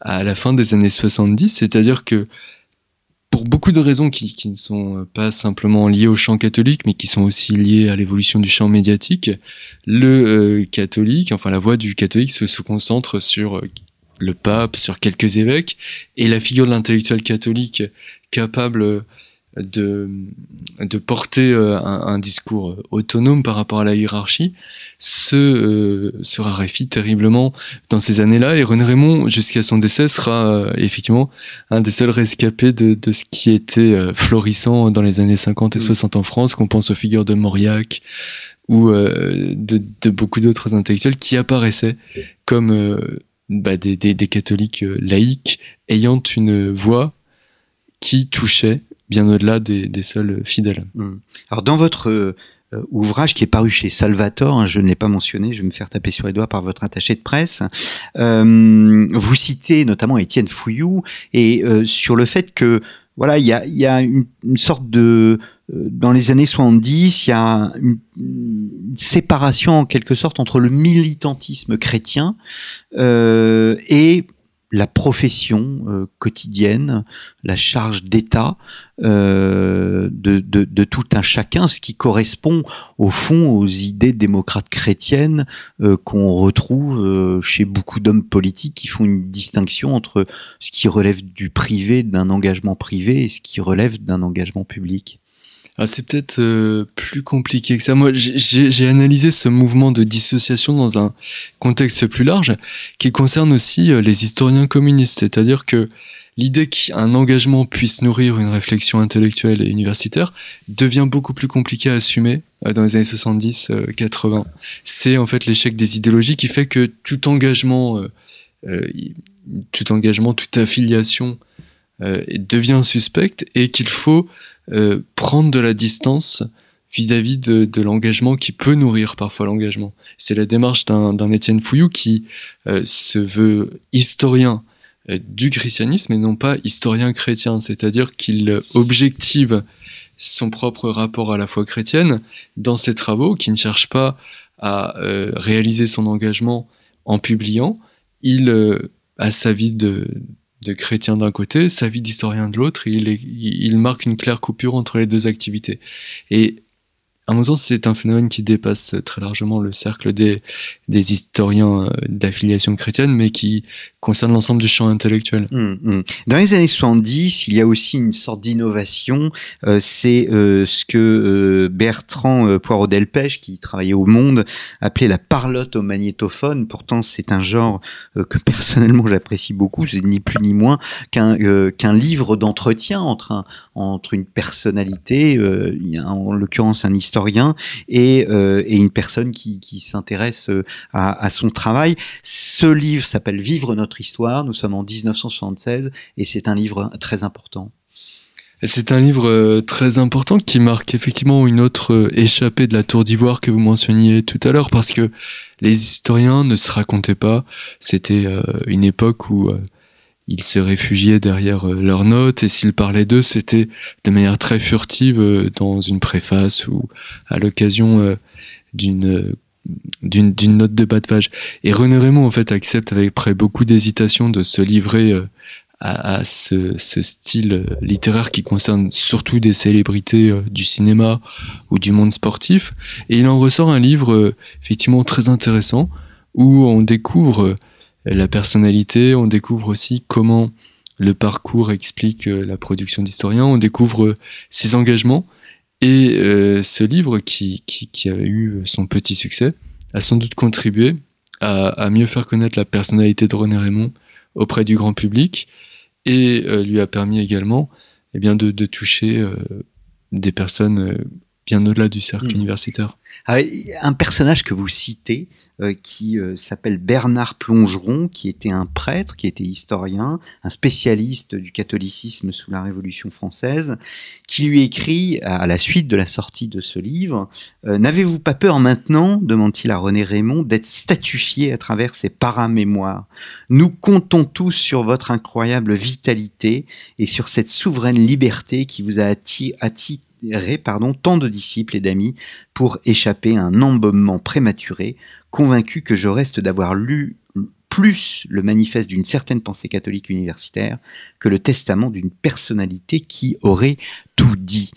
à 0.00 0.24
la 0.24 0.34
fin 0.34 0.52
des 0.52 0.74
années 0.74 0.90
70, 0.90 1.48
c'est-à-dire 1.48 2.04
que 2.04 2.26
pour 3.30 3.44
beaucoup 3.44 3.70
de 3.72 3.80
raisons 3.80 4.10
qui, 4.10 4.48
ne 4.48 4.54
sont 4.54 4.98
euh, 4.98 5.04
pas 5.04 5.30
simplement 5.30 5.88
liées 5.88 6.08
au 6.08 6.16
champ 6.16 6.36
catholique, 6.36 6.82
mais 6.84 6.94
qui 6.94 7.06
sont 7.06 7.22
aussi 7.22 7.52
liées 7.52 7.88
à 7.88 7.96
l'évolution 7.96 8.40
du 8.40 8.48
champ 8.48 8.68
médiatique, 8.68 9.30
le 9.86 10.06
euh, 10.06 10.64
catholique, 10.66 11.32
enfin 11.32 11.50
la 11.50 11.60
voix 11.60 11.76
du 11.76 11.94
catholique 11.94 12.32
se, 12.32 12.62
concentre 12.62 13.20
sur 13.20 13.58
euh, 13.58 13.68
le 14.20 14.34
pape, 14.34 14.76
sur 14.76 15.00
quelques 15.00 15.36
évêques, 15.36 15.76
et 16.16 16.28
la 16.28 16.40
figure 16.40 16.66
de 16.66 16.70
l'intellectuel 16.70 17.22
catholique 17.22 17.82
capable 18.30 19.04
de, 19.56 20.08
de 20.78 20.98
porter 20.98 21.52
euh, 21.52 21.76
un, 21.78 22.02
un, 22.06 22.18
discours 22.18 22.76
autonome 22.90 23.42
par 23.42 23.56
rapport 23.56 23.80
à 23.80 23.84
la 23.84 23.94
hiérarchie 23.94 24.54
se, 24.98 25.36
euh, 25.36 26.12
se 26.22 26.40
raréfie 26.40 26.86
terriblement 26.86 27.52
dans 27.88 27.98
ces 27.98 28.20
années-là. 28.20 28.56
Et 28.56 28.62
René 28.62 28.84
Raymond, 28.84 29.28
jusqu'à 29.28 29.62
son 29.62 29.78
décès, 29.78 30.06
sera 30.06 30.46
euh, 30.46 30.72
effectivement 30.76 31.30
un 31.70 31.80
des 31.80 31.90
seuls 31.90 32.10
rescapés 32.10 32.72
de, 32.72 32.94
de 32.94 33.12
ce 33.12 33.24
qui 33.28 33.50
était 33.50 33.94
euh, 33.94 34.14
florissant 34.14 34.90
dans 34.90 35.02
les 35.02 35.18
années 35.18 35.36
50 35.36 35.76
et 35.76 35.80
60 35.80 36.16
en 36.16 36.22
France, 36.22 36.54
qu'on 36.54 36.68
pense 36.68 36.90
aux 36.90 36.96
figures 36.96 37.24
de 37.24 37.34
Mauriac 37.34 38.02
ou 38.68 38.90
euh, 38.90 39.52
de, 39.56 39.82
de, 40.00 40.10
beaucoup 40.10 40.38
d'autres 40.38 40.74
intellectuels 40.74 41.16
qui 41.16 41.36
apparaissaient 41.36 41.96
comme 42.44 43.00
bah, 43.50 43.76
des, 43.76 43.96
catholiques 44.28 44.84
laïcs 45.00 45.58
ayant 45.88 46.22
une 46.36 46.70
voix 46.70 47.12
qui 48.00 48.28
touchait 48.28 48.80
bien 49.08 49.28
au-delà 49.28 49.60
des, 49.60 50.02
seuls 50.02 50.42
fidèles. 50.44 50.84
Mmh. 50.94 51.16
Alors 51.50 51.62
dans 51.62 51.76
votre 51.76 52.36
euh, 52.72 52.86
ouvrage 52.92 53.34
qui 53.34 53.42
est 53.42 53.48
paru 53.48 53.68
chez 53.68 53.90
Salvatore, 53.90 54.60
hein, 54.60 54.66
je 54.66 54.80
ne 54.80 54.86
l'ai 54.86 54.94
pas 54.94 55.08
mentionné, 55.08 55.52
je 55.52 55.62
vais 55.62 55.66
me 55.66 55.72
faire 55.72 55.90
taper 55.90 56.12
sur 56.12 56.28
les 56.28 56.32
doigts 56.32 56.46
par 56.46 56.62
votre 56.62 56.84
attaché 56.84 57.16
de 57.16 57.20
presse. 57.20 57.64
Euh, 58.16 59.08
vous 59.12 59.34
citez 59.34 59.84
notamment 59.84 60.16
Étienne 60.18 60.46
Fouillou 60.46 61.02
et 61.32 61.64
euh, 61.64 61.84
sur 61.84 62.14
le 62.14 62.26
fait 62.26 62.54
que 62.54 62.80
voilà, 63.16 63.38
il 63.38 63.44
y 63.44 63.86
a, 63.86 64.00
une, 64.00 64.26
sorte 64.54 64.88
de 64.88 65.40
dans 65.72 66.12
les 66.12 66.30
années 66.30 66.46
70, 66.46 67.26
il 67.26 67.30
y 67.30 67.32
a 67.32 67.72
une, 67.80 67.98
séparation 68.94 69.78
en 69.80 69.86
quelque 69.86 70.14
sorte 70.14 70.40
entre 70.40 70.58
le 70.58 70.68
militantisme 70.68 71.78
chrétien 71.78 72.36
euh, 72.98 73.76
et 73.88 74.26
la 74.72 74.86
profession 74.86 75.84
euh, 75.88 76.06
quotidienne, 76.18 77.04
la 77.44 77.56
charge 77.56 78.04
d'État 78.04 78.56
euh, 79.02 80.08
de, 80.12 80.84
tout 80.84 81.04
un 81.12 81.22
chacun, 81.22 81.68
ce 81.68 81.80
qui 81.80 81.94
correspond 81.94 82.62
au 82.98 83.10
fond 83.10 83.50
aux 83.50 83.66
idées 83.66 84.12
démocrates 84.12 84.68
chrétiennes 84.68 85.46
euh, 85.80 85.96
qu'on 85.96 86.34
retrouve 86.34 87.00
euh, 87.00 87.40
chez 87.40 87.64
beaucoup 87.64 88.00
d'hommes 88.00 88.24
politiques 88.24 88.74
qui 88.74 88.88
font 88.88 89.04
une 89.04 89.30
distinction 89.30 89.94
entre 89.94 90.26
ce 90.58 90.70
qui 90.70 90.88
relève 90.88 91.22
du 91.22 91.50
privé, 91.50 92.02
d'un 92.02 92.30
engagement 92.30 92.76
privé, 92.76 93.24
et 93.24 93.28
ce 93.28 93.40
qui 93.40 93.60
relève 93.60 94.02
d'un 94.02 94.22
engagement 94.22 94.64
public. 94.64 95.19
Ah, 95.82 95.86
c'est 95.86 96.02
peut-être 96.02 96.40
euh, 96.40 96.84
plus 96.94 97.22
compliqué 97.22 97.78
que 97.78 97.82
ça. 97.82 97.94
Moi, 97.94 98.10
j'ai 98.12 98.86
analysé 98.86 99.30
ce 99.30 99.48
mouvement 99.48 99.92
de 99.92 100.04
dissociation 100.04 100.76
dans 100.76 100.98
un 100.98 101.14
contexte 101.58 102.06
plus 102.06 102.22
large 102.22 102.54
qui 102.98 103.12
concerne 103.12 103.50
aussi 103.54 103.90
euh, 103.90 104.02
les 104.02 104.26
historiens 104.26 104.66
communistes. 104.66 105.20
C'est-à-dire 105.20 105.64
que 105.64 105.88
l'idée 106.36 106.66
qu'un 106.66 107.14
engagement 107.14 107.64
puisse 107.64 108.02
nourrir 108.02 108.38
une 108.38 108.48
réflexion 108.48 109.00
intellectuelle 109.00 109.62
et 109.62 109.70
universitaire 109.70 110.34
devient 110.68 111.06
beaucoup 111.10 111.32
plus 111.32 111.48
compliqué 111.48 111.88
à 111.88 111.94
assumer 111.94 112.42
euh, 112.66 112.74
dans 112.74 112.82
les 112.82 112.96
années 112.96 113.04
70-80. 113.04 114.44
C'est 114.84 115.16
en 115.16 115.24
fait 115.24 115.46
l'échec 115.46 115.76
des 115.76 115.96
idéologies 115.96 116.36
qui 116.36 116.48
fait 116.48 116.66
que 116.66 116.90
tout 117.04 117.26
engagement, 117.26 118.04
tout 119.72 119.92
engagement, 119.92 120.34
toute 120.34 120.58
affiliation 120.58 121.38
devient 122.00 122.82
suspecte 122.84 123.46
et 123.54 123.70
qu'il 123.70 123.88
faut 123.88 124.28
euh, 124.72 125.00
prendre 125.14 125.50
de 125.50 125.58
la 125.58 125.74
distance 125.74 126.42
vis-à-vis 126.92 127.36
-vis 127.36 127.40
de, 127.40 127.64
de 127.64 127.82
l'engagement 127.82 128.36
qui 128.36 128.52
peut 128.52 128.74
nourrir 128.74 129.16
parfois 129.16 129.46
l'engagement. 129.46 129.92
C'est 130.18 130.34
la 130.34 130.46
démarche 130.46 130.84
d'un 130.84 131.32
Étienne 131.32 131.60
Fouillou 131.60 131.88
qui 131.88 132.24
euh, 132.66 132.82
se 132.84 133.18
veut 133.18 133.80
historien 133.92 134.64
euh, 135.08 135.18
du 135.28 135.50
christianisme 135.50 136.12
et 136.12 136.18
non 136.18 136.36
pas 136.36 136.56
historien 136.64 137.12
chrétien, 137.12 137.60
c'est-à-dire 137.60 138.12
qu'il 138.12 138.62
objective 138.74 139.62
son 140.16 140.50
propre 140.50 140.90
rapport 140.90 141.32
à 141.32 141.38
la 141.38 141.46
foi 141.46 141.64
chrétienne 141.64 142.20
dans 142.56 142.76
ses 142.76 142.94
travaux, 142.94 143.34
qui 143.34 143.50
ne 143.50 143.56
cherche 143.56 143.86
pas 143.86 144.16
à 144.58 144.98
euh, 144.98 145.32
réaliser 145.36 145.86
son 145.86 146.06
engagement 146.06 146.68
en 147.06 147.18
publiant, 147.18 147.78
il 148.20 148.52
a 149.16 149.30
sa 149.30 149.54
vie 149.54 149.72
de, 149.72 150.06
de 150.62 150.72
chrétien 150.72 151.16
d'un 151.16 151.30
côté, 151.30 151.68
sa 151.68 151.88
vie 151.88 152.02
d'historien 152.02 152.48
de 152.48 152.58
l'autre, 152.58 152.86
il, 152.86 153.08
il 153.08 153.78
marque 153.78 154.04
une 154.04 154.16
claire 154.16 154.40
coupure 154.40 154.74
entre 154.74 154.98
les 154.98 155.06
deux 155.06 155.26
activités. 155.26 155.80
Et 156.30 156.56
à 157.30 157.32
mon 157.32 157.44
sens, 157.44 157.62
c'est 157.62 157.86
un 157.86 157.94
phénomène 157.94 158.28
qui 158.28 158.42
dépasse 158.42 158.96
très 159.04 159.20
largement 159.20 159.60
le 159.60 159.70
cercle 159.70 160.12
des, 160.12 160.42
historiens 160.88 161.84
euh, 161.84 161.90
d'affiliation 162.08 162.74
chrétienne, 162.74 163.12
mais 163.12 163.30
qui 163.30 163.62
concerne 164.00 164.32
l'ensemble 164.32 164.60
du 164.60 164.66
champ 164.66 164.88
intellectuel. 164.88 165.46
Mmh, 165.52 165.74
mmh. 165.80 166.02
Dans 166.26 166.38
les 166.38 166.54
années 166.54 166.66
70, 166.66 167.48
il 167.48 167.54
y 167.54 167.60
a 167.60 167.66
aussi 167.66 167.98
une 167.98 168.14
sorte 168.14 168.40
d'innovation. 168.40 169.30
Euh, 169.66 169.78
c'est 169.80 170.28
euh, 170.30 170.64
ce 170.66 170.84
que 170.84 170.98
euh, 170.98 171.68
Bertrand 171.70 172.48
euh, 172.48 172.58
Poirot-Delpech, 172.58 173.40
qui 173.40 173.58
travaillait 173.58 173.92
au 173.92 174.06
Monde, 174.06 174.44
appelait 174.80 175.08
la 175.08 175.18
parlotte 175.18 175.76
au 175.76 175.82
magnétophone. 175.82 176.66
Pourtant, 176.66 177.02
c'est 177.02 177.30
un 177.30 177.40
genre 177.40 177.80
euh, 178.16 178.24
que 178.24 178.38
personnellement 178.38 179.06
j'apprécie 179.06 179.52
beaucoup. 179.52 179.84
C'est 179.86 180.04
ni 180.04 180.18
plus 180.18 180.40
ni 180.40 180.54
moins 180.54 180.78
qu'un 181.10 181.36
livre 181.92 182.36
d'entretien 182.36 183.00
entre, 183.00 183.44
entre 183.74 184.14
une 184.14 184.24
personnalité, 184.24 185.38
en 186.04 186.32
l'occurrence 186.32 186.84
un 186.84 186.94
historien, 186.94 187.19
et, 187.88 188.18
et 188.18 188.76
une 188.76 188.90
personne 188.90 189.30
qui, 189.30 189.80
s'intéresse 189.80 190.50
à, 190.92 191.24
à 191.24 191.30
son 191.30 191.50
travail. 191.50 191.96
Ce 192.22 192.66
livre 192.66 193.04
s'appelle 193.04 193.40
Vivre 193.40 193.74
notre 193.74 194.00
histoire. 194.00 194.44
Nous 194.44 194.52
sommes 194.52 194.74
en 194.74 194.84
1976 194.84 195.90
et 196.16 196.24
c'est 196.24 196.48
un 196.48 196.54
livre 196.54 196.90
très 197.00 197.24
important. 197.24 197.70
C'est 198.62 198.92
un 198.92 199.00
livre 199.00 199.26
euh, 199.26 199.62
très 199.62 199.96
important 199.96 200.36
qui 200.36 200.60
marque 200.60 200.94
effectivement 200.94 201.46
une 201.46 201.60
autre 201.60 201.94
euh, 201.94 202.10
échappée 202.12 202.66
de 202.66 202.74
la 202.74 202.82
tour 202.82 203.04
d'ivoire 203.04 203.40
que 203.40 203.50
vous 203.50 203.58
mentionniez 203.58 204.22
tout 204.22 204.40
à 204.46 204.52
l'heure 204.52 204.68
parce 204.68 204.90
que 204.90 205.10
les 205.62 205.72
historiens 205.72 206.44
ne 206.44 206.56
se 206.56 206.70
racontaient 206.70 207.14
pas. 207.14 207.44
C'était 207.80 208.26
euh, 208.26 208.42
une 208.66 208.84
époque 208.84 209.30
où 209.30 209.50
ils 210.30 210.42
se 210.42 210.58
réfugiaient 210.58 211.20
derrière 211.20 211.66
leurs 211.66 212.04
notes 212.04 212.42
et 212.42 212.48
s'ils 212.48 212.72
parlaient 212.72 213.04
d'eux, 213.04 213.20
c'était 213.20 213.68
de 214.04 214.10
manière 214.10 214.38
très 214.38 214.58
furtive 214.58 215.50
dans 215.56 215.82
une 215.82 216.00
préface 216.00 216.66
ou 216.68 216.88
à 217.28 217.38
l'occasion 217.38 218.16
d'une 218.72 219.34
d'une 220.02 220.32
d'une 220.32 220.56
note 220.56 220.74
de 220.74 220.84
bas 220.84 221.00
de 221.00 221.06
page. 221.06 221.30
Et 221.64 221.72
René 221.72 221.98
Raymond 221.98 222.26
en 222.26 222.30
fait 222.30 222.52
accepte 222.52 222.92
avec 222.92 223.14
près 223.14 223.34
beaucoup 223.34 223.64
d'hésitation 223.64 224.30
de 224.30 224.42
se 224.42 224.62
livrer 224.62 225.12
euh, 225.12 225.28
à, 225.80 226.24
ce, 226.24 226.76
style 226.76 227.64
littéraire 227.80 228.30
qui 228.30 228.42
concerne 228.42 228.90
surtout 228.90 229.40
des 229.40 229.54
célébrités 229.54 230.30
euh, 230.30 230.42
du 230.50 230.64
cinéma 230.64 231.20
ou 231.70 231.78
du 231.78 231.92
monde 231.92 232.12
sportif. 232.12 232.72
Et 233.08 233.18
il 233.18 233.26
en 233.26 233.38
ressort 233.38 233.70
un 233.70 233.80
livre 233.80 234.12
euh, 234.12 234.34
effectivement 234.62 235.04
très 235.04 235.28
intéressant 235.28 235.88
où 236.34 236.66
on 236.66 236.82
découvre 236.82 237.54
la 238.04 238.28
personnalité, 238.28 239.14
on 239.14 239.26
découvre 239.26 239.68
aussi 239.68 240.04
comment 240.06 240.50
le 240.98 241.14
parcours 241.14 241.72
explique 241.72 242.26
la 242.26 242.56
production 242.56 243.02
d'historiens, 243.02 243.44
on 243.44 243.58
découvre 243.58 244.14
ses 244.50 244.74
engagements 244.74 245.26
et 245.80 246.18
euh, 246.18 246.62
ce 246.62 246.84
livre, 246.84 247.18
qui, 247.18 247.62
a 248.06 248.16
eu 248.16 248.62
son 248.64 248.86
petit 248.86 249.14
succès, 249.14 249.54
a 249.94 250.00
sans 250.00 250.16
doute 250.16 250.34
contribué 250.34 250.96
à, 251.40 251.88
mieux 251.90 252.06
faire 252.06 252.26
connaître 252.26 252.58
la 252.58 252.66
personnalité 252.66 253.26
de 253.26 253.34
René 253.34 253.56
Raymond 253.56 253.92
auprès 254.34 254.64
du 254.64 254.76
grand 254.76 254.92
public 254.92 255.48
et 256.04 256.42
euh, 256.46 256.62
lui 256.62 256.80
a 256.80 256.86
permis 256.86 257.18
également 257.18 257.70
eh 258.12 258.18
de, 258.20 258.66
toucher 258.66 259.18
euh, 259.18 259.34
des 260.12 260.32
personnes 260.32 260.80
euh, 260.80 260.98
bien 261.50 261.66
au-delà 261.66 261.88
du 261.88 262.00
cercle 262.00 262.26
mmh. 262.26 262.36
universitaire. 262.36 262.96
Alors, 263.26 263.44
ah 263.80 263.88
un 263.88 263.92
personnage 263.92 264.44
que 264.44 264.54
vous 264.54 264.68
citez, 264.68 265.28
euh, 265.60 265.74
qui 265.74 266.18
euh, 266.18 266.36
s'appelle 266.36 266.78
Bernard 266.78 267.34
Plongeron, 267.34 268.08
qui 268.08 268.30
était 268.30 268.50
un 268.50 268.64
prêtre, 268.64 269.14
qui 269.14 269.26
était 269.26 269.44
historien, 269.44 270.18
un 270.42 270.48
spécialiste 270.48 271.34
du 271.34 271.52
catholicisme 271.52 272.32
sous 272.32 272.50
la 272.50 272.62
Révolution 272.62 273.10
française, 273.10 273.76
qui 274.26 274.44
lui 274.44 274.62
écrit, 274.62 275.20
à 275.22 275.46
la 275.46 275.58
suite 275.58 275.86
de 275.86 275.96
la 275.96 276.06
sortie 276.06 276.48
de 276.48 276.62
ce 276.62 276.78
livre, 276.78 277.28
euh, 277.66 277.76
N'avez-vous 277.76 278.20
pas 278.20 278.32
peur 278.32 278.58
maintenant, 278.58 279.18
demande-t-il 279.20 279.70
à 279.70 279.76
René 279.76 280.02
Raymond, 280.02 280.44
d'être 280.44 280.66
statufié 280.66 281.52
à 281.52 281.58
travers 281.58 281.94
ces 281.94 282.08
paramémoires? 282.08 283.06
Nous 283.50 283.68
comptons 283.68 284.24
tous 284.24 284.52
sur 284.52 284.82
votre 284.84 285.10
incroyable 285.10 285.74
vitalité 285.74 286.64
et 286.98 287.06
sur 287.06 287.28
cette 287.28 287.50
souveraine 287.50 288.06
liberté 288.06 288.64
qui 288.64 288.80
vous 288.80 288.98
a 288.98 289.04
attiré 289.04 290.00
pardon, 290.62 290.94
tant 290.94 291.16
de 291.16 291.28
disciples 291.28 291.76
et 291.76 291.80
d'amis 291.80 292.14
pour 292.54 292.78
échapper 292.84 293.36
à 293.36 293.42
un 293.42 293.62
embaumement 293.62 294.18
prématuré, 294.18 294.96
convaincu 295.30 295.82
que 295.82 295.96
je 295.96 296.08
reste 296.08 296.40
d'avoir 296.40 296.74
lu 296.74 297.16
plus 297.68 298.26
le 298.28 298.42
manifeste 298.42 298.88
d'une 298.88 299.04
certaine 299.04 299.40
pensée 299.40 299.68
catholique 299.68 300.10
universitaire 300.10 300.78
que 301.20 301.28
le 301.28 301.38
testament 301.38 301.90
d'une 301.90 302.10
personnalité 302.10 303.00
qui 303.00 303.36
aurait 303.42 303.76
tout 304.16 304.36
dit. 304.36 304.72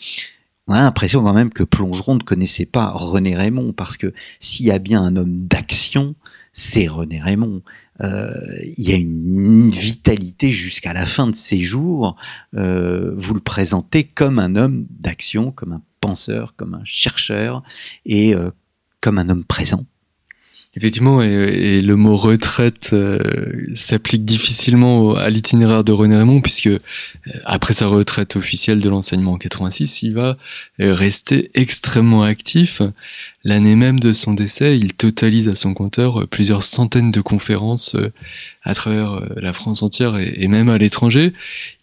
On 0.67 0.73
a 0.73 0.81
l'impression 0.81 1.23
quand 1.23 1.33
même 1.33 1.51
que 1.51 1.63
Plongeron 1.63 2.15
ne 2.15 2.23
connaissait 2.23 2.65
pas 2.65 2.91
René 2.91 3.35
Raymond, 3.35 3.73
parce 3.73 3.97
que 3.97 4.13
s'il 4.39 4.67
y 4.67 4.71
a 4.71 4.79
bien 4.79 5.01
un 5.01 5.17
homme 5.17 5.45
d'action, 5.47 6.15
c'est 6.53 6.87
René 6.87 7.19
Raymond. 7.19 7.63
Euh, 8.01 8.31
il 8.77 8.89
y 8.89 8.93
a 8.93 8.95
une 8.95 9.69
vitalité 9.69 10.51
jusqu'à 10.51 10.93
la 10.93 11.05
fin 11.05 11.27
de 11.27 11.35
ses 11.35 11.61
jours. 11.61 12.15
Euh, 12.55 13.11
vous 13.17 13.33
le 13.33 13.39
présentez 13.39 14.03
comme 14.03 14.39
un 14.39 14.55
homme 14.55 14.85
d'action, 14.89 15.51
comme 15.51 15.73
un 15.73 15.81
penseur, 15.99 16.55
comme 16.55 16.75
un 16.75 16.85
chercheur 16.85 17.63
et 18.05 18.35
euh, 18.35 18.51
comme 19.01 19.17
un 19.17 19.29
homme 19.29 19.43
présent. 19.43 19.85
Effectivement, 20.75 21.21
et, 21.21 21.83
le 21.83 21.95
mot 21.95 22.17
retraite 22.17 22.95
s'applique 23.75 24.25
difficilement 24.25 25.13
à 25.13 25.29
l'itinéraire 25.29 25.83
de 25.83 25.91
René 25.91 26.17
Raymond, 26.17 26.41
puisque 26.41 26.69
après 27.45 27.73
sa 27.73 27.85
retraite 27.85 28.35
officielle 28.37 28.79
de 28.79 28.89
l'enseignement 28.89 29.33
en 29.33 29.37
86, 29.37 30.01
il 30.01 30.15
va 30.15 30.35
rester 30.79 31.51
extrêmement 31.53 32.23
actif 32.23 32.81
L'année 33.45 33.75
même 33.75 33.99
de 33.99 34.13
son 34.13 34.33
décès, 34.33 34.77
il 34.77 34.93
totalise 34.93 35.49
à 35.49 35.55
son 35.55 35.73
compteur 35.73 36.27
plusieurs 36.29 36.63
centaines 36.63 37.11
de 37.11 37.19
conférences 37.19 37.97
à 38.63 38.73
travers 38.73 39.21
la 39.35 39.51
France 39.51 39.83
entière 39.83 40.17
et, 40.17 40.47
même 40.47 40.69
à 40.69 40.77
l'étranger. 40.77 41.33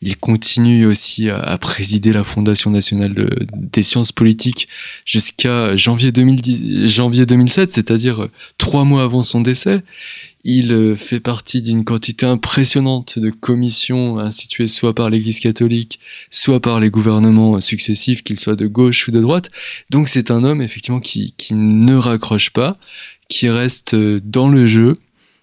Il 0.01 0.17
continue 0.17 0.87
aussi 0.87 1.29
à, 1.29 1.59
présider 1.59 2.15
la 2.15 2.25
Fondation 2.25 2.71
nationale 2.71 3.15
des 3.53 3.83
sciences 3.83 4.13
politiques 4.13 4.69
jusqu'à 5.05 5.77
janvier, 5.77 6.13
2010, 6.13 6.87
janvier 6.89 7.27
2007, 7.27 7.71
c'est-à-dire 7.71 8.29
trois 8.57 8.85
mois 8.85 9.03
avant 9.03 9.23
son 9.23 9.43
décès. 9.43 9.83
Il 10.45 10.73
euh, 10.73 10.97
fait 10.97 11.21
partie 11.21 11.61
d'une 11.61 11.85
quantité 11.85 12.25
impressionnante 12.25 13.19
de 13.19 13.31
commissions 13.31 14.19
instituées 14.19 14.69
soit 14.69 14.95
par 14.95 15.11
l'Église 15.11 15.41
catholique, 15.41 16.01
soit 16.31 16.61
par 16.61 16.81
les 16.81 16.91
gouvernements 16.91 17.61
successifs, 17.61 18.23
qu'ils 18.23 18.41
soient 18.41 18.57
de 18.57 18.67
gauche 18.67 19.09
ou 19.09 19.11
de 19.11 19.21
droite. 19.21 19.51
Donc 19.91 20.09
c'est 20.09 20.31
un 20.31 20.45
homme 20.45 20.63
effectivement 20.63 21.01
qui, 21.01 21.35
ne 21.53 21.95
raccroche 21.95 22.51
pas, 22.51 22.79
qui 23.29 23.49
reste 23.49 23.95
euh, 23.95 24.21
dans 24.25 24.49
le 24.49 24.67
jeu 24.67 24.97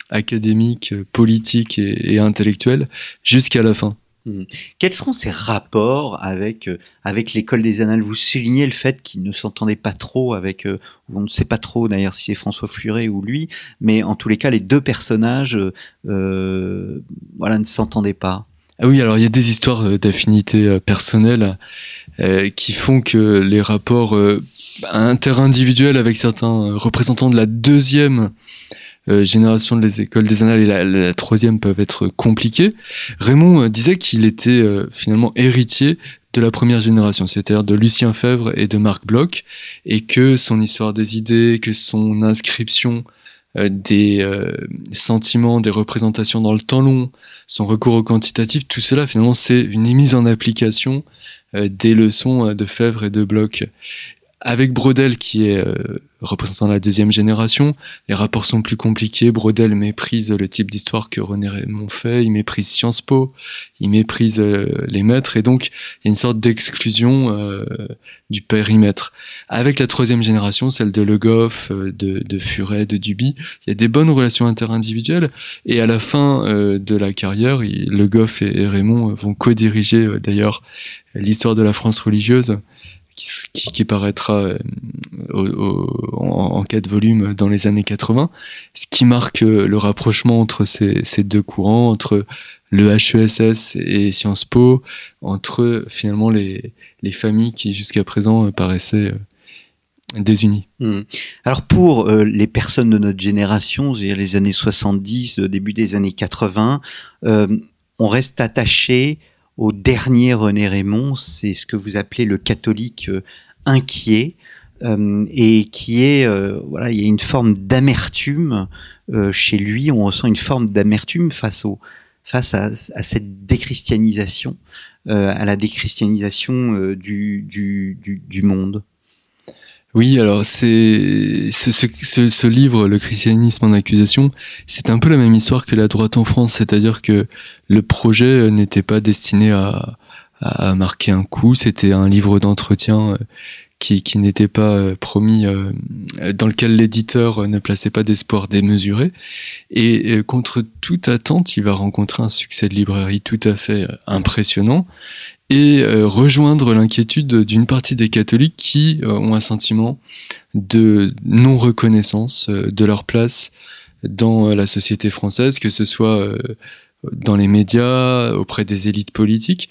académique, 0.10 0.94
politique 1.12 1.80
et 1.80 2.18
intellectuel 2.18 2.88
jusqu'à 3.24 3.62
la 3.62 3.74
fin. 3.74 3.98
Hmm. 4.28 4.44
Quels 4.78 4.92
seront 4.92 5.14
ses 5.14 5.32
rapports 5.32 6.22
avec, 6.22 6.68
euh, 6.68 6.78
avec 7.06 7.34
l'école 7.34 7.62
des 7.62 7.80
annales? 7.80 8.02
Vous 8.02 8.14
soulignez 8.14 8.66
le 8.66 8.74
fait 8.74 9.02
qu'il 9.02 9.24
ne 9.24 9.32
s'entendait 9.32 9.78
pas 9.78 9.94
trop 9.94 10.34
avec, 10.34 10.66
euh, 10.66 10.80
on 11.14 11.22
ne 11.22 11.30
sait 11.30 11.46
pas 11.46 11.58
trop 11.58 11.88
d'ailleurs 11.88 12.14
si 12.14 12.26
c'est 12.26 12.36
François 12.36 12.68
Fluret 12.68 13.08
ou 13.08 13.22
lui, 13.22 13.48
mais 13.80 14.04
en 14.04 14.16
tous 14.16 14.28
les 14.28 14.36
cas, 14.36 14.50
les 14.50 14.60
deux 14.60 14.82
personnages 14.82 15.58
euh, 16.10 17.00
voilà, 17.38 17.58
ne 17.58 17.64
s'entendaient 17.64 18.14
pas. 18.14 18.46
Ah 18.80 18.88
oui, 18.88 19.00
alors 19.00 19.18
il 19.18 19.24
y 19.24 19.26
a 19.26 19.30
des 19.30 19.50
histoires 19.50 19.98
d'affinité 19.98 20.80
personnelle 20.82 21.58
qui 22.56 22.74
font 22.74 23.02
que 23.02 23.40
les 23.40 23.62
rapports 23.62 24.16
interindividuels 24.92 25.98
avec 25.98 26.16
certains 26.16 26.76
représentants 26.76 27.32
de 27.32 27.36
la 27.36 27.48
deuxième 27.48 28.30
euh, 29.10 29.24
génération 29.24 29.76
de 29.76 29.82
les 29.82 30.02
écoles 30.02 30.28
des 30.28 30.44
annales 30.44 30.60
et 30.60 30.66
la, 30.66 31.14
troisième 31.14 31.60
peuvent 31.60 31.80
être 31.80 32.08
compliquées. 32.08 32.74
Raymond 33.20 33.64
euh, 33.64 33.70
disait 33.70 33.98
qu'il 33.98 34.26
était 34.26 34.50
euh, 34.50 34.88
finalement 34.92 35.32
héritier 35.36 35.98
de 36.34 36.42
la 36.42 36.52
première 36.52 36.82
génération, 36.82 37.26
c'est-à-dire 37.26 37.64
de 37.64 37.76
Lucien 37.76 38.14
Fèvre 38.14 38.58
et 38.58 38.68
de 38.68 38.78
Marc 38.78 39.06
Bloch, 39.06 39.44
et 39.86 40.02
que 40.02 40.38
son 40.38 40.62
histoire 40.62 40.94
des 40.94 41.18
idées, 41.18 41.60
que 41.62 41.74
son 41.74 42.22
inscription 42.22 43.04
des 43.56 44.24
sentiments, 44.92 45.60
des 45.62 45.72
représentations 45.72 46.42
dans 46.42 46.54
le 46.54 46.60
temps 46.60 46.82
long, 46.82 47.12
son 47.48 47.66
recours 47.66 47.96
au 47.96 48.04
quantitatif, 48.04 48.68
tout 48.68 48.82
cela 48.82 49.08
finalement 49.08 49.34
c'est 49.34 49.60
une 49.62 49.92
mise 49.96 50.14
en 50.14 50.28
application 50.28 51.04
des 51.56 51.96
leçons 51.96 52.54
de 52.54 52.66
Fèvre 52.66 53.06
et 53.06 53.10
de 53.10 53.24
Bloch. 53.24 53.64
Avec 54.40 54.72
Brodel, 54.72 55.18
qui 55.18 55.48
est 55.48 55.58
euh, 55.58 55.76
représentant 56.22 56.68
la 56.68 56.80
deuxième 56.80 57.12
génération, 57.12 57.76
les 58.10 58.16
rapports 58.16 58.46
sont 58.46 58.62
plus 58.62 58.78
compliqués. 58.78 59.32
Brodel 59.32 59.76
méprise 59.76 60.32
le 60.32 60.48
type 60.48 60.72
d'histoire 60.72 61.10
que 61.10 61.22
René 61.22 61.48
Raymond 61.48 61.90
fait, 61.90 62.24
il 62.24 62.32
méprise 62.32 62.68
Sciences 62.68 63.02
Po, 63.02 63.34
il 63.80 63.90
méprise 63.90 64.40
euh, 64.40 64.86
les 64.88 65.04
maîtres, 65.04 65.38
et 65.38 65.42
donc 65.42 65.68
il 65.68 66.06
y 66.06 66.08
a 66.08 66.10
une 66.10 66.16
sorte 66.16 66.40
d'exclusion 66.40 67.32
euh, 67.32 67.66
du 68.30 68.42
périmètre. 68.42 69.14
Avec 69.48 69.80
la 69.80 69.88
troisième 69.88 70.24
génération, 70.24 70.70
celle 70.70 70.92
de 70.92 71.02
Le 71.02 71.18
Goff, 71.18 71.72
de, 71.72 71.92
de 71.92 72.40
Furet, 72.40 72.86
de 72.86 72.98
Duby, 72.98 73.36
il 73.38 73.70
y 73.70 73.72
a 73.72 73.76
des 73.76 73.88
bonnes 73.88 74.10
relations 74.10 74.48
interindividuelles, 74.48 75.30
et 75.66 75.82
à 75.82 75.88
la 75.88 76.00
fin 76.00 76.44
de 76.44 76.96
la 76.96 77.14
carrière, 77.14 77.60
Le 77.60 78.06
Goff 78.08 78.42
et 78.42 78.68
Raymond 78.68 79.14
vont 79.14 79.34
co-diriger 79.34 80.08
d'ailleurs 80.22 80.62
l'histoire 81.16 81.56
de 81.56 81.64
la 81.64 81.74
France 81.74 82.00
religieuse 82.00 82.56
qui, 83.18 83.72
qui, 83.72 83.84
paraîtra 83.84 84.44
euh, 84.44 84.58
en, 86.14 86.64
quatre 86.64 86.88
volumes 86.88 87.34
dans 87.34 87.50
les 87.50 87.68
années 87.68 87.84
80, 87.84 88.30
ce 88.74 88.86
qui 88.90 89.06
marque 89.06 89.42
euh, 89.42 89.68
le 89.68 89.78
rapprochement 89.78 90.40
entre 90.40 90.66
ces, 90.66 91.24
deux 91.24 91.42
courants, 91.42 91.90
entre 91.90 92.26
le 92.70 92.92
HESS 92.92 93.76
et 93.76 94.12
Sciences 94.12 94.46
Po, 94.46 94.84
entre 95.22 95.86
finalement 95.90 96.30
les, 96.30 96.74
les 97.02 97.12
familles 97.12 97.54
qui 97.54 97.74
jusqu'à 97.74 98.04
présent 98.04 98.46
euh, 98.46 98.52
paraissaient 98.52 99.14
désunies. 100.16 100.68
Hmm. 100.80 101.02
Alors 101.44 101.64
pour 101.64 102.10
les 102.10 102.48
personnes 102.48 102.92
de 102.92 102.98
notre 102.98 103.20
génération, 103.20 103.94
c'est-à-dire 103.94 104.16
les 104.16 104.38
années 104.38 104.54
70, 104.54 105.40
début 105.40 105.74
des 105.74 105.96
années 105.96 106.14
80, 106.14 106.80
on 108.00 108.08
reste 108.08 108.40
attaché 108.40 109.20
au 109.58 109.72
dernier 109.72 110.34
René 110.34 110.68
Raymond, 110.68 111.16
c'est 111.16 111.54
ce 111.54 111.66
que 111.66 111.76
vous 111.76 111.98
appelez 111.98 112.26
le 112.26 112.38
catholique 112.38 113.10
euh, 113.10 113.24
inquiet, 113.66 114.36
euh, 114.84 115.26
et 115.32 115.66
qui 115.66 116.04
est, 116.04 116.28
euh, 116.28 116.60
voilà, 116.70 116.92
il 116.92 117.02
y 117.02 117.04
a 117.04 117.08
une 117.08 117.20
forme 117.20 117.58
d'amertume 117.58 118.68
chez 119.32 119.58
lui, 119.58 119.90
on 119.90 120.04
ressent 120.04 120.28
une 120.28 120.36
forme 120.36 120.70
d'amertume 120.70 121.32
face, 121.32 121.64
au, 121.64 121.80
face 122.26 122.54
à, 122.54 122.76
cette 122.76 123.46
déchristianisation, 123.46 124.58
à 125.08 125.46
la 125.46 125.56
déchristianisation 125.56 126.92
du, 126.92 127.42
du, 127.48 127.98
du, 128.02 128.22
du 128.28 128.42
monde. 128.42 128.84
Oui, 129.94 130.20
alors 130.20 130.46
c'est 130.46 131.50
ce, 131.52 132.48
livre, 132.48 132.88
Le 132.88 133.00
christianisme 133.00 133.66
en 133.66 133.74
accusation, 133.74 134.32
c'est 134.68 134.90
un 134.90 135.00
peu 135.00 135.10
la 135.10 135.18
même 135.18 135.34
histoire 135.34 135.66
que 135.66 135.76
la 135.76 135.88
droite 135.88 136.18
en 136.18 136.26
France, 136.26 136.54
c'est-à-dire 136.54 137.02
que 137.02 137.26
le 137.70 137.82
projet 137.82 138.52
n'était 138.52 138.84
pas 138.84 139.00
destiné 139.00 139.52
à, 139.52 139.98
marquer 140.76 141.12
un 141.12 141.24
coup, 141.24 141.56
c'était 141.56 141.94
un 141.94 142.08
livre 142.08 142.40
d'entretien 142.40 143.14
euh, 143.14 143.18
qui, 143.80 144.04
qui 144.04 144.20
n'était 144.20 144.48
pas 144.48 144.70
euh, 144.70 144.96
promis, 144.96 145.48
euh, 145.48 145.72
dans 146.32 146.46
lequel 146.46 146.76
l'éditeur 146.76 147.48
ne 147.48 147.58
plaçait 147.58 147.90
pas 147.90 148.04
d'espoir 148.04 148.48
démesuré. 148.48 149.12
Et 149.72 150.22
contre 150.28 150.64
toute 150.82 151.08
attente, 151.08 151.58
il 151.58 151.64
va 151.64 151.74
rencontrer 151.74 152.22
un 152.22 152.30
succès 152.30 152.70
de 152.70 152.76
librairie 152.76 153.22
tout 153.22 153.40
à 153.46 153.56
fait 153.56 153.88
impressionnant 154.06 154.86
et 155.50 155.82
euh, 155.82 156.06
rejoindre 156.08 156.74
l'inquiétude 156.74 157.44
d'une 157.44 157.66
partie 157.66 157.96
des 157.96 158.10
catholiques 158.10 158.56
qui 158.58 159.00
euh, 159.04 159.14
ont 159.14 159.34
un 159.34 159.40
sentiment 159.40 160.00
de 160.54 161.14
non-reconnaissance 161.26 162.50
euh, 162.50 162.70
de 162.70 162.86
leur 162.86 163.06
place 163.06 163.52
dans 164.04 164.54
la 164.54 164.68
société 164.68 165.10
française, 165.10 165.58
que 165.58 165.72
ce 165.72 165.84
soit 165.84 166.32
dans 167.12 167.36
les 167.36 167.48
médias, 167.48 168.32
auprès 168.34 168.64
des 168.64 168.88
élites 168.88 169.10
politiques. 169.10 169.70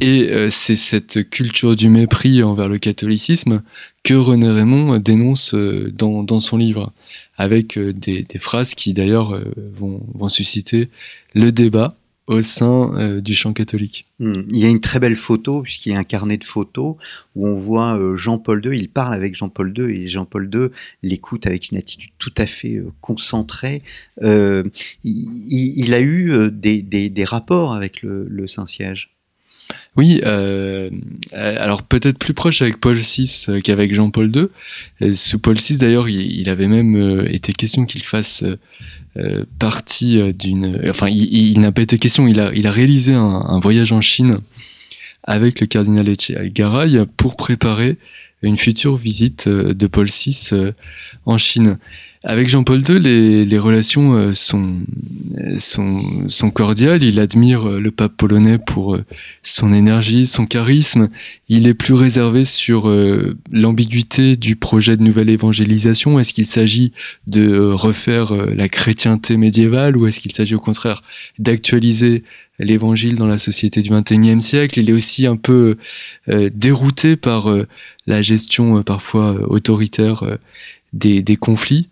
Et 0.00 0.28
c'est 0.50 0.74
cette 0.74 1.30
culture 1.30 1.76
du 1.76 1.88
mépris 1.88 2.42
envers 2.42 2.68
le 2.68 2.78
catholicisme 2.78 3.62
que 4.02 4.14
René 4.14 4.50
Raymond 4.50 4.98
dénonce 4.98 5.54
dans, 5.54 6.24
dans 6.24 6.40
son 6.40 6.56
livre, 6.56 6.92
avec 7.36 7.78
des, 7.78 8.24
des 8.24 8.38
phrases 8.40 8.74
qui 8.74 8.94
d'ailleurs 8.94 9.40
vont, 9.76 10.02
vont 10.12 10.28
susciter 10.28 10.90
le 11.34 11.52
débat 11.52 11.94
au 12.28 12.42
sein 12.42 12.94
euh, 12.94 13.20
du 13.20 13.34
chant 13.34 13.52
catholique. 13.52 14.04
Hmm. 14.20 14.42
Il 14.50 14.58
y 14.58 14.66
a 14.66 14.68
une 14.68 14.80
très 14.80 15.00
belle 15.00 15.16
photo, 15.16 15.62
puisqu'il 15.62 15.92
y 15.92 15.96
a 15.96 15.98
un 15.98 16.04
carnet 16.04 16.36
de 16.36 16.44
photos, 16.44 16.96
où 17.34 17.48
on 17.48 17.56
voit 17.56 17.98
euh, 17.98 18.16
Jean-Paul 18.16 18.64
II, 18.64 18.78
il 18.78 18.90
parle 18.90 19.14
avec 19.14 19.34
Jean-Paul 19.34 19.72
II, 19.76 19.84
et 19.84 20.08
Jean-Paul 20.08 20.48
II 20.52 20.68
l'écoute 21.02 21.46
avec 21.46 21.70
une 21.70 21.78
attitude 21.78 22.12
tout 22.18 22.34
à 22.36 22.46
fait 22.46 22.76
euh, 22.76 22.92
concentrée. 23.00 23.82
Il, 24.20 25.94
a 25.94 26.00
eu 26.00 26.50
des, 26.52 26.82
des, 26.82 27.24
rapports 27.24 27.74
avec 27.74 28.02
le 28.02 28.46
Saint-Siège. 28.46 29.17
Oui, 29.96 30.20
alors 31.32 31.82
peut-être 31.82 32.18
plus 32.18 32.34
proche 32.34 32.62
avec 32.62 32.78
Paul 32.78 32.96
VI 32.96 33.46
qu'avec 33.64 33.92
Jean-Paul 33.92 34.30
II. 34.34 35.16
sous 35.16 35.38
Paul 35.38 35.56
VI, 35.56 35.76
d'ailleurs, 35.76 36.08
il, 36.08 36.48
avait 36.48 36.68
même 36.68 37.26
été 37.28 37.52
question 37.52 37.84
qu'il 37.84 38.02
fasse 38.04 38.44
euh, 39.18 39.44
partie 39.58 40.20
euh, 40.20 40.32
d'une. 40.32 40.80
Enfin, 40.88 41.08
il, 41.08 41.58
n'a 41.60 41.72
pas 41.72 41.82
été 41.82 41.98
question. 41.98 42.28
Il 42.28 42.38
a, 42.40 42.70
réalisé 42.70 43.14
un, 43.14 43.58
voyage 43.58 43.90
en 43.90 44.00
Chine 44.00 44.38
avec 45.24 45.60
le 45.60 45.66
cardinal 45.66 46.06
Garay 46.52 47.04
pour 47.16 47.36
préparer 47.36 47.96
une 48.42 48.56
future 48.56 48.96
visite 48.96 49.46
euh, 49.46 49.74
de 49.74 49.86
Paul 49.86 50.06
VI 50.06 50.50
en 51.26 51.38
Chine. 51.38 51.78
Avec 52.24 52.48
Jean-Paul 52.48 52.82
II, 52.86 52.98
les, 52.98 53.44
les 53.44 53.58
relations 53.58 54.14
euh, 54.14 54.32
sont, 54.32 54.80
sont, 55.56 56.50
cordiales. 56.50 57.04
Il 57.04 57.20
admire 57.20 57.68
euh, 57.68 57.80
le 57.80 57.92
pape 57.92 58.16
polonais 58.16 58.58
pour 58.58 58.96
euh, 58.96 59.04
son 59.44 59.72
énergie, 59.72 60.26
son 60.26 60.44
charisme. 60.44 61.10
Il 61.48 61.68
est 61.68 61.74
plus 61.74 61.94
réservé 61.94 62.44
sur 62.44 62.94
l'ambiguïté 63.50 64.36
du 64.36 64.56
projet 64.56 64.98
de 64.98 65.02
nouvelle 65.02 65.30
évangélisation. 65.30 66.18
Est-ce 66.18 66.34
qu'il 66.34 66.44
s'agit 66.44 66.92
de 67.26 67.70
refaire 67.70 68.34
la 68.34 68.68
chrétienté 68.68 69.38
médiévale 69.38 69.96
ou 69.96 70.06
est-ce 70.06 70.20
qu'il 70.20 70.32
s'agit 70.32 70.54
au 70.54 70.60
contraire 70.60 71.02
d'actualiser 71.38 72.22
l'évangile 72.58 73.16
dans 73.16 73.26
la 73.26 73.38
société 73.38 73.82
du 73.82 73.90
XXIe 73.90 74.40
siècle. 74.40 74.80
Il 74.80 74.90
est 74.90 74.92
aussi 74.92 75.26
un 75.26 75.36
peu 75.36 75.76
dérouté 76.26 77.16
par 77.16 77.48
la 78.06 78.22
gestion 78.22 78.82
parfois 78.82 79.32
autoritaire 79.48 80.24
des, 80.92 81.36
conflits. 81.36 81.88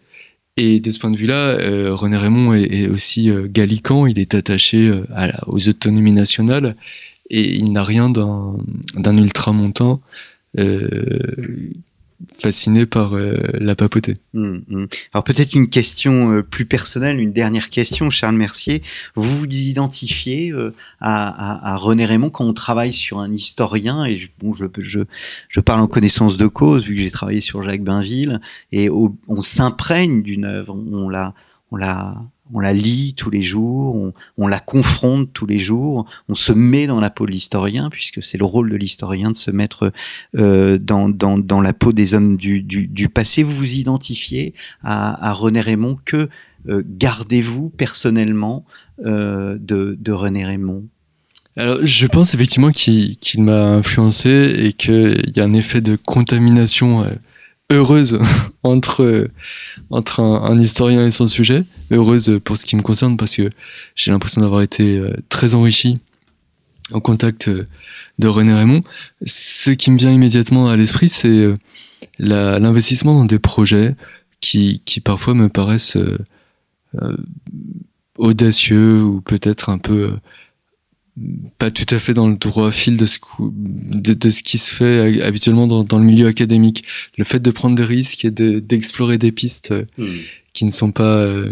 Et 0.57 0.81
de 0.81 0.91
ce 0.91 0.99
point 0.99 1.11
de 1.11 1.17
vue-là, 1.17 1.49
euh, 1.49 1.95
René 1.95 2.17
Raymond 2.17 2.55
est, 2.55 2.89
aussi 2.89 3.31
euh, 3.31 3.47
gallican, 3.47 4.07
il 4.07 4.19
est 4.19 4.35
attaché 4.35 4.89
euh, 4.89 5.05
aux 5.47 5.69
autonomies 5.69 6.13
nationales. 6.13 6.77
Et 7.29 7.57
il 7.57 7.73
n'a 7.73 7.85
rien 7.85 8.09
d'un 8.09 9.17
ultramontain 9.17 10.01
fasciné 12.33 12.87
par 12.87 13.15
euh, 13.15 13.37
la 13.55 13.75
papauté. 13.75 14.15
Hum, 14.35 14.63
hum. 14.71 14.89
Alors 15.13 15.25
peut-être 15.25 15.55
une 15.55 15.69
question 15.69 16.33
euh, 16.33 16.43
plus 16.43 16.65
personnelle, 16.65 17.21
une 17.21 17.33
dernière 17.33 17.71
question, 17.71 18.11
Charles 18.11 18.37
Mercier. 18.37 18.83
Vous 19.15 19.39
vous 19.39 19.47
identifiez 19.47 20.51
euh, 20.51 20.75
à, 21.01 21.73
à, 21.73 21.77
René 21.77 22.05
Raymond 22.05 22.31
quand 22.31 22.45
on 22.45 22.53
travaille 22.53 22.93
sur 22.93 23.19
un 23.19 23.33
historien, 23.33 24.05
et 24.05 24.19
je, 24.19 24.29
bon, 24.39 24.55
je, 24.55 24.65
je, 24.79 25.01
je 25.49 25.61
parle 25.61 25.81
en 25.81 25.87
connaissance 25.87 26.37
de 26.37 26.47
cause, 26.47 26.85
vu 26.85 26.95
que 26.95 27.01
j'ai 27.01 27.11
travaillé 27.11 27.41
sur 27.41 27.63
Jacques 27.63 27.85
Bainville, 27.85 28.41
et 28.73 28.89
on 28.91 29.41
s'imprègne 29.41 30.23
d'une 30.23 30.45
œuvre, 30.45 30.75
on 30.75 31.09
la, 31.09 31.35
on 31.71 31.77
la, 31.77 32.17
on 32.53 32.61
la 32.61 32.73
lit 32.73 33.15
tous 33.15 33.31
les 33.31 33.43
jours, 33.43 34.13
on, 34.37 34.47
la 34.47 34.61
confronte 34.61 35.33
tous 35.33 35.47
les 35.47 35.59
jours, 35.59 36.07
on 36.29 36.35
se 36.35 36.53
met 36.53 36.87
dans 36.87 37.01
la 37.01 37.11
peau 37.11 37.27
de 37.27 37.33
l'historien, 37.33 37.91
puisque 37.91 38.23
c'est 38.23 38.39
le 38.39 38.45
rôle 38.45 38.71
de 38.71 38.77
l'historien 38.77 39.31
de 39.31 39.37
se 39.37 39.51
mettre 39.51 39.93
euh, 40.37 40.79
dans, 40.79 41.09
dans, 41.09 41.61
la 41.61 41.73
peau 41.73 41.93
des 41.93 42.15
hommes 42.15 42.37
du, 42.37 42.63
du, 42.63 43.09
passé. 43.09 43.43
Vous 43.43 43.55
vous 43.55 43.75
identifiez 43.75 44.55
à, 44.83 45.33
René 45.33 45.61
Raymond. 45.61 45.99
Que 46.05 46.29
euh, 46.69 46.83
gardez-vous 46.87 47.71
personnellement 47.71 48.65
euh, 49.05 49.57
de, 49.61 49.97
de 50.01 50.13
René 50.13 50.45
Raymond? 50.45 50.85
Alors, 51.57 51.79
je 51.83 52.07
pense 52.07 52.35
effectivement 52.35 52.71
qu'il 52.71 53.17
m'a 53.39 53.77
influencé 53.77 54.55
et 54.59 54.73
qu'il 54.75 55.33
y 55.35 55.41
a 55.41 55.45
un 55.45 55.55
effet 55.55 55.81
de 55.81 55.97
contamination 55.97 57.07
heureuse 57.71 58.19
entre 58.63 59.29
entre 59.91 60.21
un, 60.21 60.59
historien 60.59 61.07
et 61.07 61.11
son 61.11 61.27
sujet, 61.27 61.63
heureuse 61.91 62.41
pour 62.45 62.57
ce 62.57 62.65
qui 62.65 62.77
me 62.77 62.83
concerne 62.83 63.17
parce 63.17 63.37
que 63.37 63.51
j'ai 63.95 64.11
l'impression 64.11 64.41
d'avoir 64.41 64.63
été 64.63 64.99
euh, 64.99 65.15
très 65.29 65.55
enrichi 65.55 65.97
au 66.93 67.01
contact 67.01 67.49
euh, 67.49 67.67
de 68.19 68.29
René 68.29 68.55
Raymond. 68.55 68.83
Ce 69.25 69.71
qui 69.71 69.91
me 69.91 69.97
vient 69.97 70.13
immédiatement 70.13 70.69
à 70.69 70.77
l'esprit, 70.77 71.09
c'est 71.09 71.29
euh, 71.29 71.55
l'investissement 72.19 73.15
dans 73.15 73.25
des 73.25 73.39
projets 73.39 73.95
qui, 74.41 74.83
qui 74.85 75.01
parfois 75.01 75.35
me 75.35 75.49
paraissent 75.49 75.99
audacieux 78.17 79.03
ou 79.03 79.21
peut-être 79.21 79.69
un 79.69 79.79
peu 79.79 80.17
pas 81.59 81.71
tout 81.71 81.87
à 81.95 81.99
fait 81.99 82.13
dans 82.13 82.29
le 82.29 82.37
droit 82.37 82.71
fil 82.71 82.97
de 82.97 83.07
ce, 83.07 83.19
de, 83.41 84.31
ce 84.31 84.43
qui 84.43 84.59
se 84.59 84.75
fait 84.75 85.23
habituellement 85.23 85.67
dans, 85.67 85.83
dans, 85.83 85.99
le 85.99 86.05
milieu 86.05 86.27
académique. 86.27 86.85
Le 87.17 87.25
fait 87.25 87.41
de 87.41 87.51
prendre 87.51 87.75
des 87.75 87.85
risques 87.85 88.25
et 88.25 88.31
d'explorer 88.31 89.17
des 89.17 89.33
pistes 89.33 89.73
euh, 89.73 89.87
hmm. 89.99 90.19
qui 90.53 90.65
ne 90.65 90.71
sont 90.71 90.93
pas... 90.93 91.17
Euh, 91.17 91.51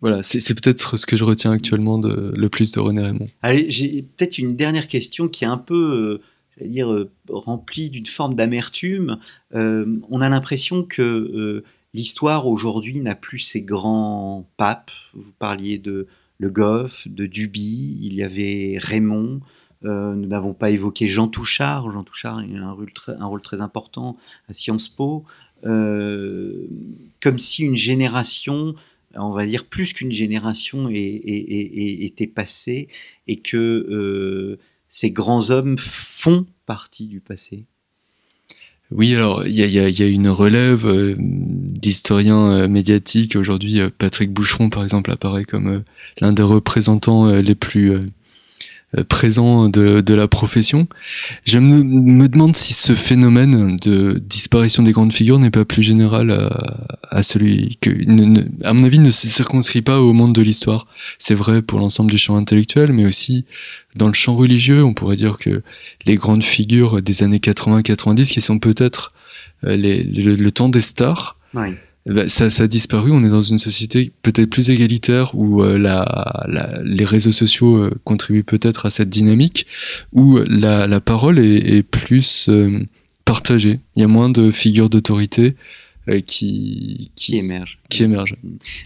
voilà, 0.00 0.22
c'est 0.24 0.54
peut-être 0.54 0.96
ce 0.96 1.06
que 1.06 1.16
je 1.16 1.22
retiens 1.22 1.52
actuellement 1.52 1.96
de, 1.96 2.32
le 2.34 2.48
plus 2.48 2.72
de 2.72 2.80
René 2.80 3.02
Raymond. 3.02 3.28
Allez, 3.40 3.70
j'ai 3.70 4.02
peut-être 4.02 4.38
une 4.38 4.56
dernière 4.56 4.88
question 4.88 5.28
qui 5.28 5.44
est 5.44 5.48
un 5.48 5.58
peu, 5.58 6.20
euh, 6.60 6.66
dire, 6.66 7.06
remplie 7.28 7.88
d'une 7.88 8.06
forme 8.06 8.34
d'amertume. 8.34 9.18
on 9.52 10.20
a 10.20 10.28
l'impression 10.28 10.82
que 10.82 11.62
l'histoire 11.94 12.48
aujourd'hui 12.48 13.00
n'a 13.00 13.14
plus 13.14 13.38
ses 13.38 13.62
grands 13.62 14.44
papes. 14.56 14.90
Vous 15.14 15.30
parliez 15.38 15.78
de 15.78 16.08
le 16.38 16.50
Goff, 16.50 17.06
de 17.08 17.26
Duby, 17.26 17.98
il 18.02 18.14
y 18.14 18.22
avait 18.22 18.76
Raymond. 18.78 19.40
Euh, 19.84 20.14
nous 20.14 20.28
n'avons 20.28 20.54
pas 20.54 20.70
évoqué 20.70 21.06
Jean 21.08 21.28
Touchard. 21.28 21.90
Jean 21.90 22.04
Touchard 22.04 22.38
a 22.38 22.42
un 22.42 22.72
rôle 22.72 22.92
très, 22.92 23.14
un 23.14 23.26
rôle 23.26 23.42
très 23.42 23.60
important 23.60 24.16
à 24.48 24.52
Sciences 24.52 24.88
Po. 24.88 25.24
Euh, 25.64 26.66
comme 27.20 27.38
si 27.38 27.62
une 27.62 27.76
génération, 27.76 28.74
on 29.14 29.30
va 29.30 29.46
dire 29.46 29.64
plus 29.64 29.92
qu'une 29.92 30.12
génération, 30.12 30.88
était 30.90 32.26
passée 32.26 32.88
et 33.26 33.40
que 33.40 33.56
euh, 33.56 34.58
ces 34.88 35.10
grands 35.10 35.50
hommes 35.50 35.78
font 35.78 36.46
partie 36.66 37.06
du 37.06 37.20
passé. 37.20 37.64
Oui, 38.94 39.14
alors 39.14 39.46
il 39.46 39.54
y 39.54 40.02
a, 40.02 40.06
une 40.06 40.28
relève 40.28 40.86
euh, 40.86 41.14
d'historiens 41.18 42.52
euh, 42.52 42.68
médiatiques. 42.68 43.36
Aujourd'hui, 43.36 43.80
euh, 43.80 43.90
Patrick 43.96 44.32
Boucheron, 44.32 44.68
par 44.68 44.82
exemple, 44.82 45.10
apparaît 45.10 45.44
comme 45.44 45.82
l'un 46.20 46.32
des 46.32 46.42
représentants 46.42 47.26
les 47.26 47.54
plus 47.54 47.94
présent 49.08 49.68
de, 49.68 50.00
de, 50.00 50.14
la 50.14 50.28
profession. 50.28 50.86
Je 51.44 51.58
me, 51.58 52.28
demande 52.28 52.54
si 52.54 52.74
ce 52.74 52.94
phénomène 52.94 53.76
de 53.76 54.22
disparition 54.24 54.82
des 54.82 54.92
grandes 54.92 55.12
figures 55.12 55.38
n'est 55.38 55.50
pas 55.50 55.64
plus 55.64 55.82
général 55.82 56.30
à, 56.30 56.86
à 57.10 57.22
celui 57.22 57.78
que, 57.80 57.90
à 58.64 58.72
mon 58.72 58.84
avis, 58.84 58.98
ne 58.98 59.10
se 59.10 59.26
circonscrit 59.26 59.82
pas 59.82 60.00
au 60.00 60.12
monde 60.12 60.34
de 60.34 60.42
l'histoire. 60.42 60.86
C'est 61.18 61.34
vrai 61.34 61.62
pour 61.62 61.78
l'ensemble 61.80 62.10
du 62.10 62.18
champ 62.18 62.36
intellectuel, 62.36 62.92
mais 62.92 63.06
aussi 63.06 63.46
dans 63.96 64.08
le 64.08 64.14
champ 64.14 64.34
religieux. 64.34 64.84
On 64.84 64.94
pourrait 64.94 65.16
dire 65.16 65.38
que 65.38 65.62
les 66.04 66.16
grandes 66.16 66.44
figures 66.44 67.00
des 67.00 67.22
années 67.22 67.38
80-90, 67.38 68.30
qui 68.30 68.40
sont 68.40 68.58
peut-être 68.58 69.12
euh, 69.64 69.76
le, 69.76 70.34
le, 70.34 70.50
temps 70.50 70.68
des 70.68 70.80
stars, 70.80 71.38
oui 71.54 71.76
eh 72.06 72.12
ben, 72.12 72.28
ça, 72.28 72.50
ça, 72.50 72.64
a 72.64 72.66
disparu. 72.66 73.12
On 73.12 73.22
est 73.22 73.28
dans 73.28 73.42
une 73.42 73.58
société 73.58 74.12
peut-être 74.22 74.50
plus 74.50 74.70
égalitaire 74.70 75.34
où 75.34 75.62
euh, 75.62 75.78
la, 75.78 76.44
la, 76.48 76.82
les 76.82 77.04
réseaux 77.04 77.32
sociaux 77.32 77.76
euh, 77.76 77.90
contribuent 78.04 78.42
peut-être 78.42 78.86
à 78.86 78.90
cette 78.90 79.08
dynamique, 79.08 79.66
où 80.12 80.38
la, 80.46 80.86
la 80.86 81.00
parole 81.00 81.38
est, 81.38 81.76
est 81.76 81.82
plus 81.82 82.48
euh, 82.48 82.80
partagée. 83.24 83.78
Il 83.96 84.00
y 84.00 84.04
a 84.04 84.08
moins 84.08 84.30
de 84.30 84.50
figures 84.50 84.90
d'autorité 84.90 85.54
qui, 86.26 87.12
qui, 87.14 87.36
émergent. 87.36 87.78
Qui. 87.88 88.04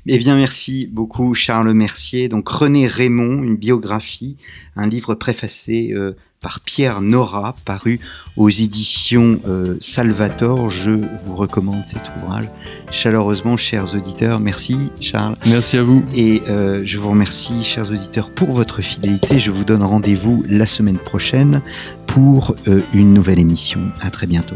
Eh 0.05 0.19
bien, 0.19 0.37
merci 0.37 0.87
beaucoup, 0.93 1.33
Charles 1.33 1.73
Mercier. 1.73 2.29
Donc, 2.29 2.47
René 2.47 2.87
Raymond, 2.87 3.43
une 3.43 3.57
biographie, 3.57 4.37
un 4.77 4.87
livre 4.87 5.15
préfacé 5.15 5.95
par 6.47 6.61
Pierre 6.61 7.01
Nora, 7.01 7.57
paru 7.65 7.99
aux 8.37 8.51
éditions 8.51 9.41
euh, 9.49 9.77
Salvator. 9.81 10.71
Je 10.71 10.93
vous 10.93 11.35
recommande 11.35 11.85
cet 11.85 12.13
ouvrage 12.17 12.45
chaleureusement, 12.93 13.57
chers 13.57 13.97
auditeurs. 13.97 14.39
Merci, 14.39 14.77
Charles. 15.01 15.35
Merci 15.45 15.77
à 15.77 15.83
vous. 15.83 16.05
Et 16.15 16.43
euh, 16.49 16.85
je 16.85 16.99
vous 16.99 17.11
remercie, 17.11 17.65
chers 17.65 17.91
auditeurs, 17.91 18.31
pour 18.31 18.53
votre 18.53 18.81
fidélité. 18.81 19.41
Je 19.41 19.51
vous 19.51 19.65
donne 19.65 19.83
rendez-vous 19.83 20.45
la 20.49 20.67
semaine 20.67 20.99
prochaine 20.99 21.63
pour 22.07 22.55
euh, 22.69 22.81
une 22.95 23.13
nouvelle 23.13 23.41
émission. 23.41 23.81
À 24.01 24.11
très 24.13 24.29
bientôt. 24.29 24.55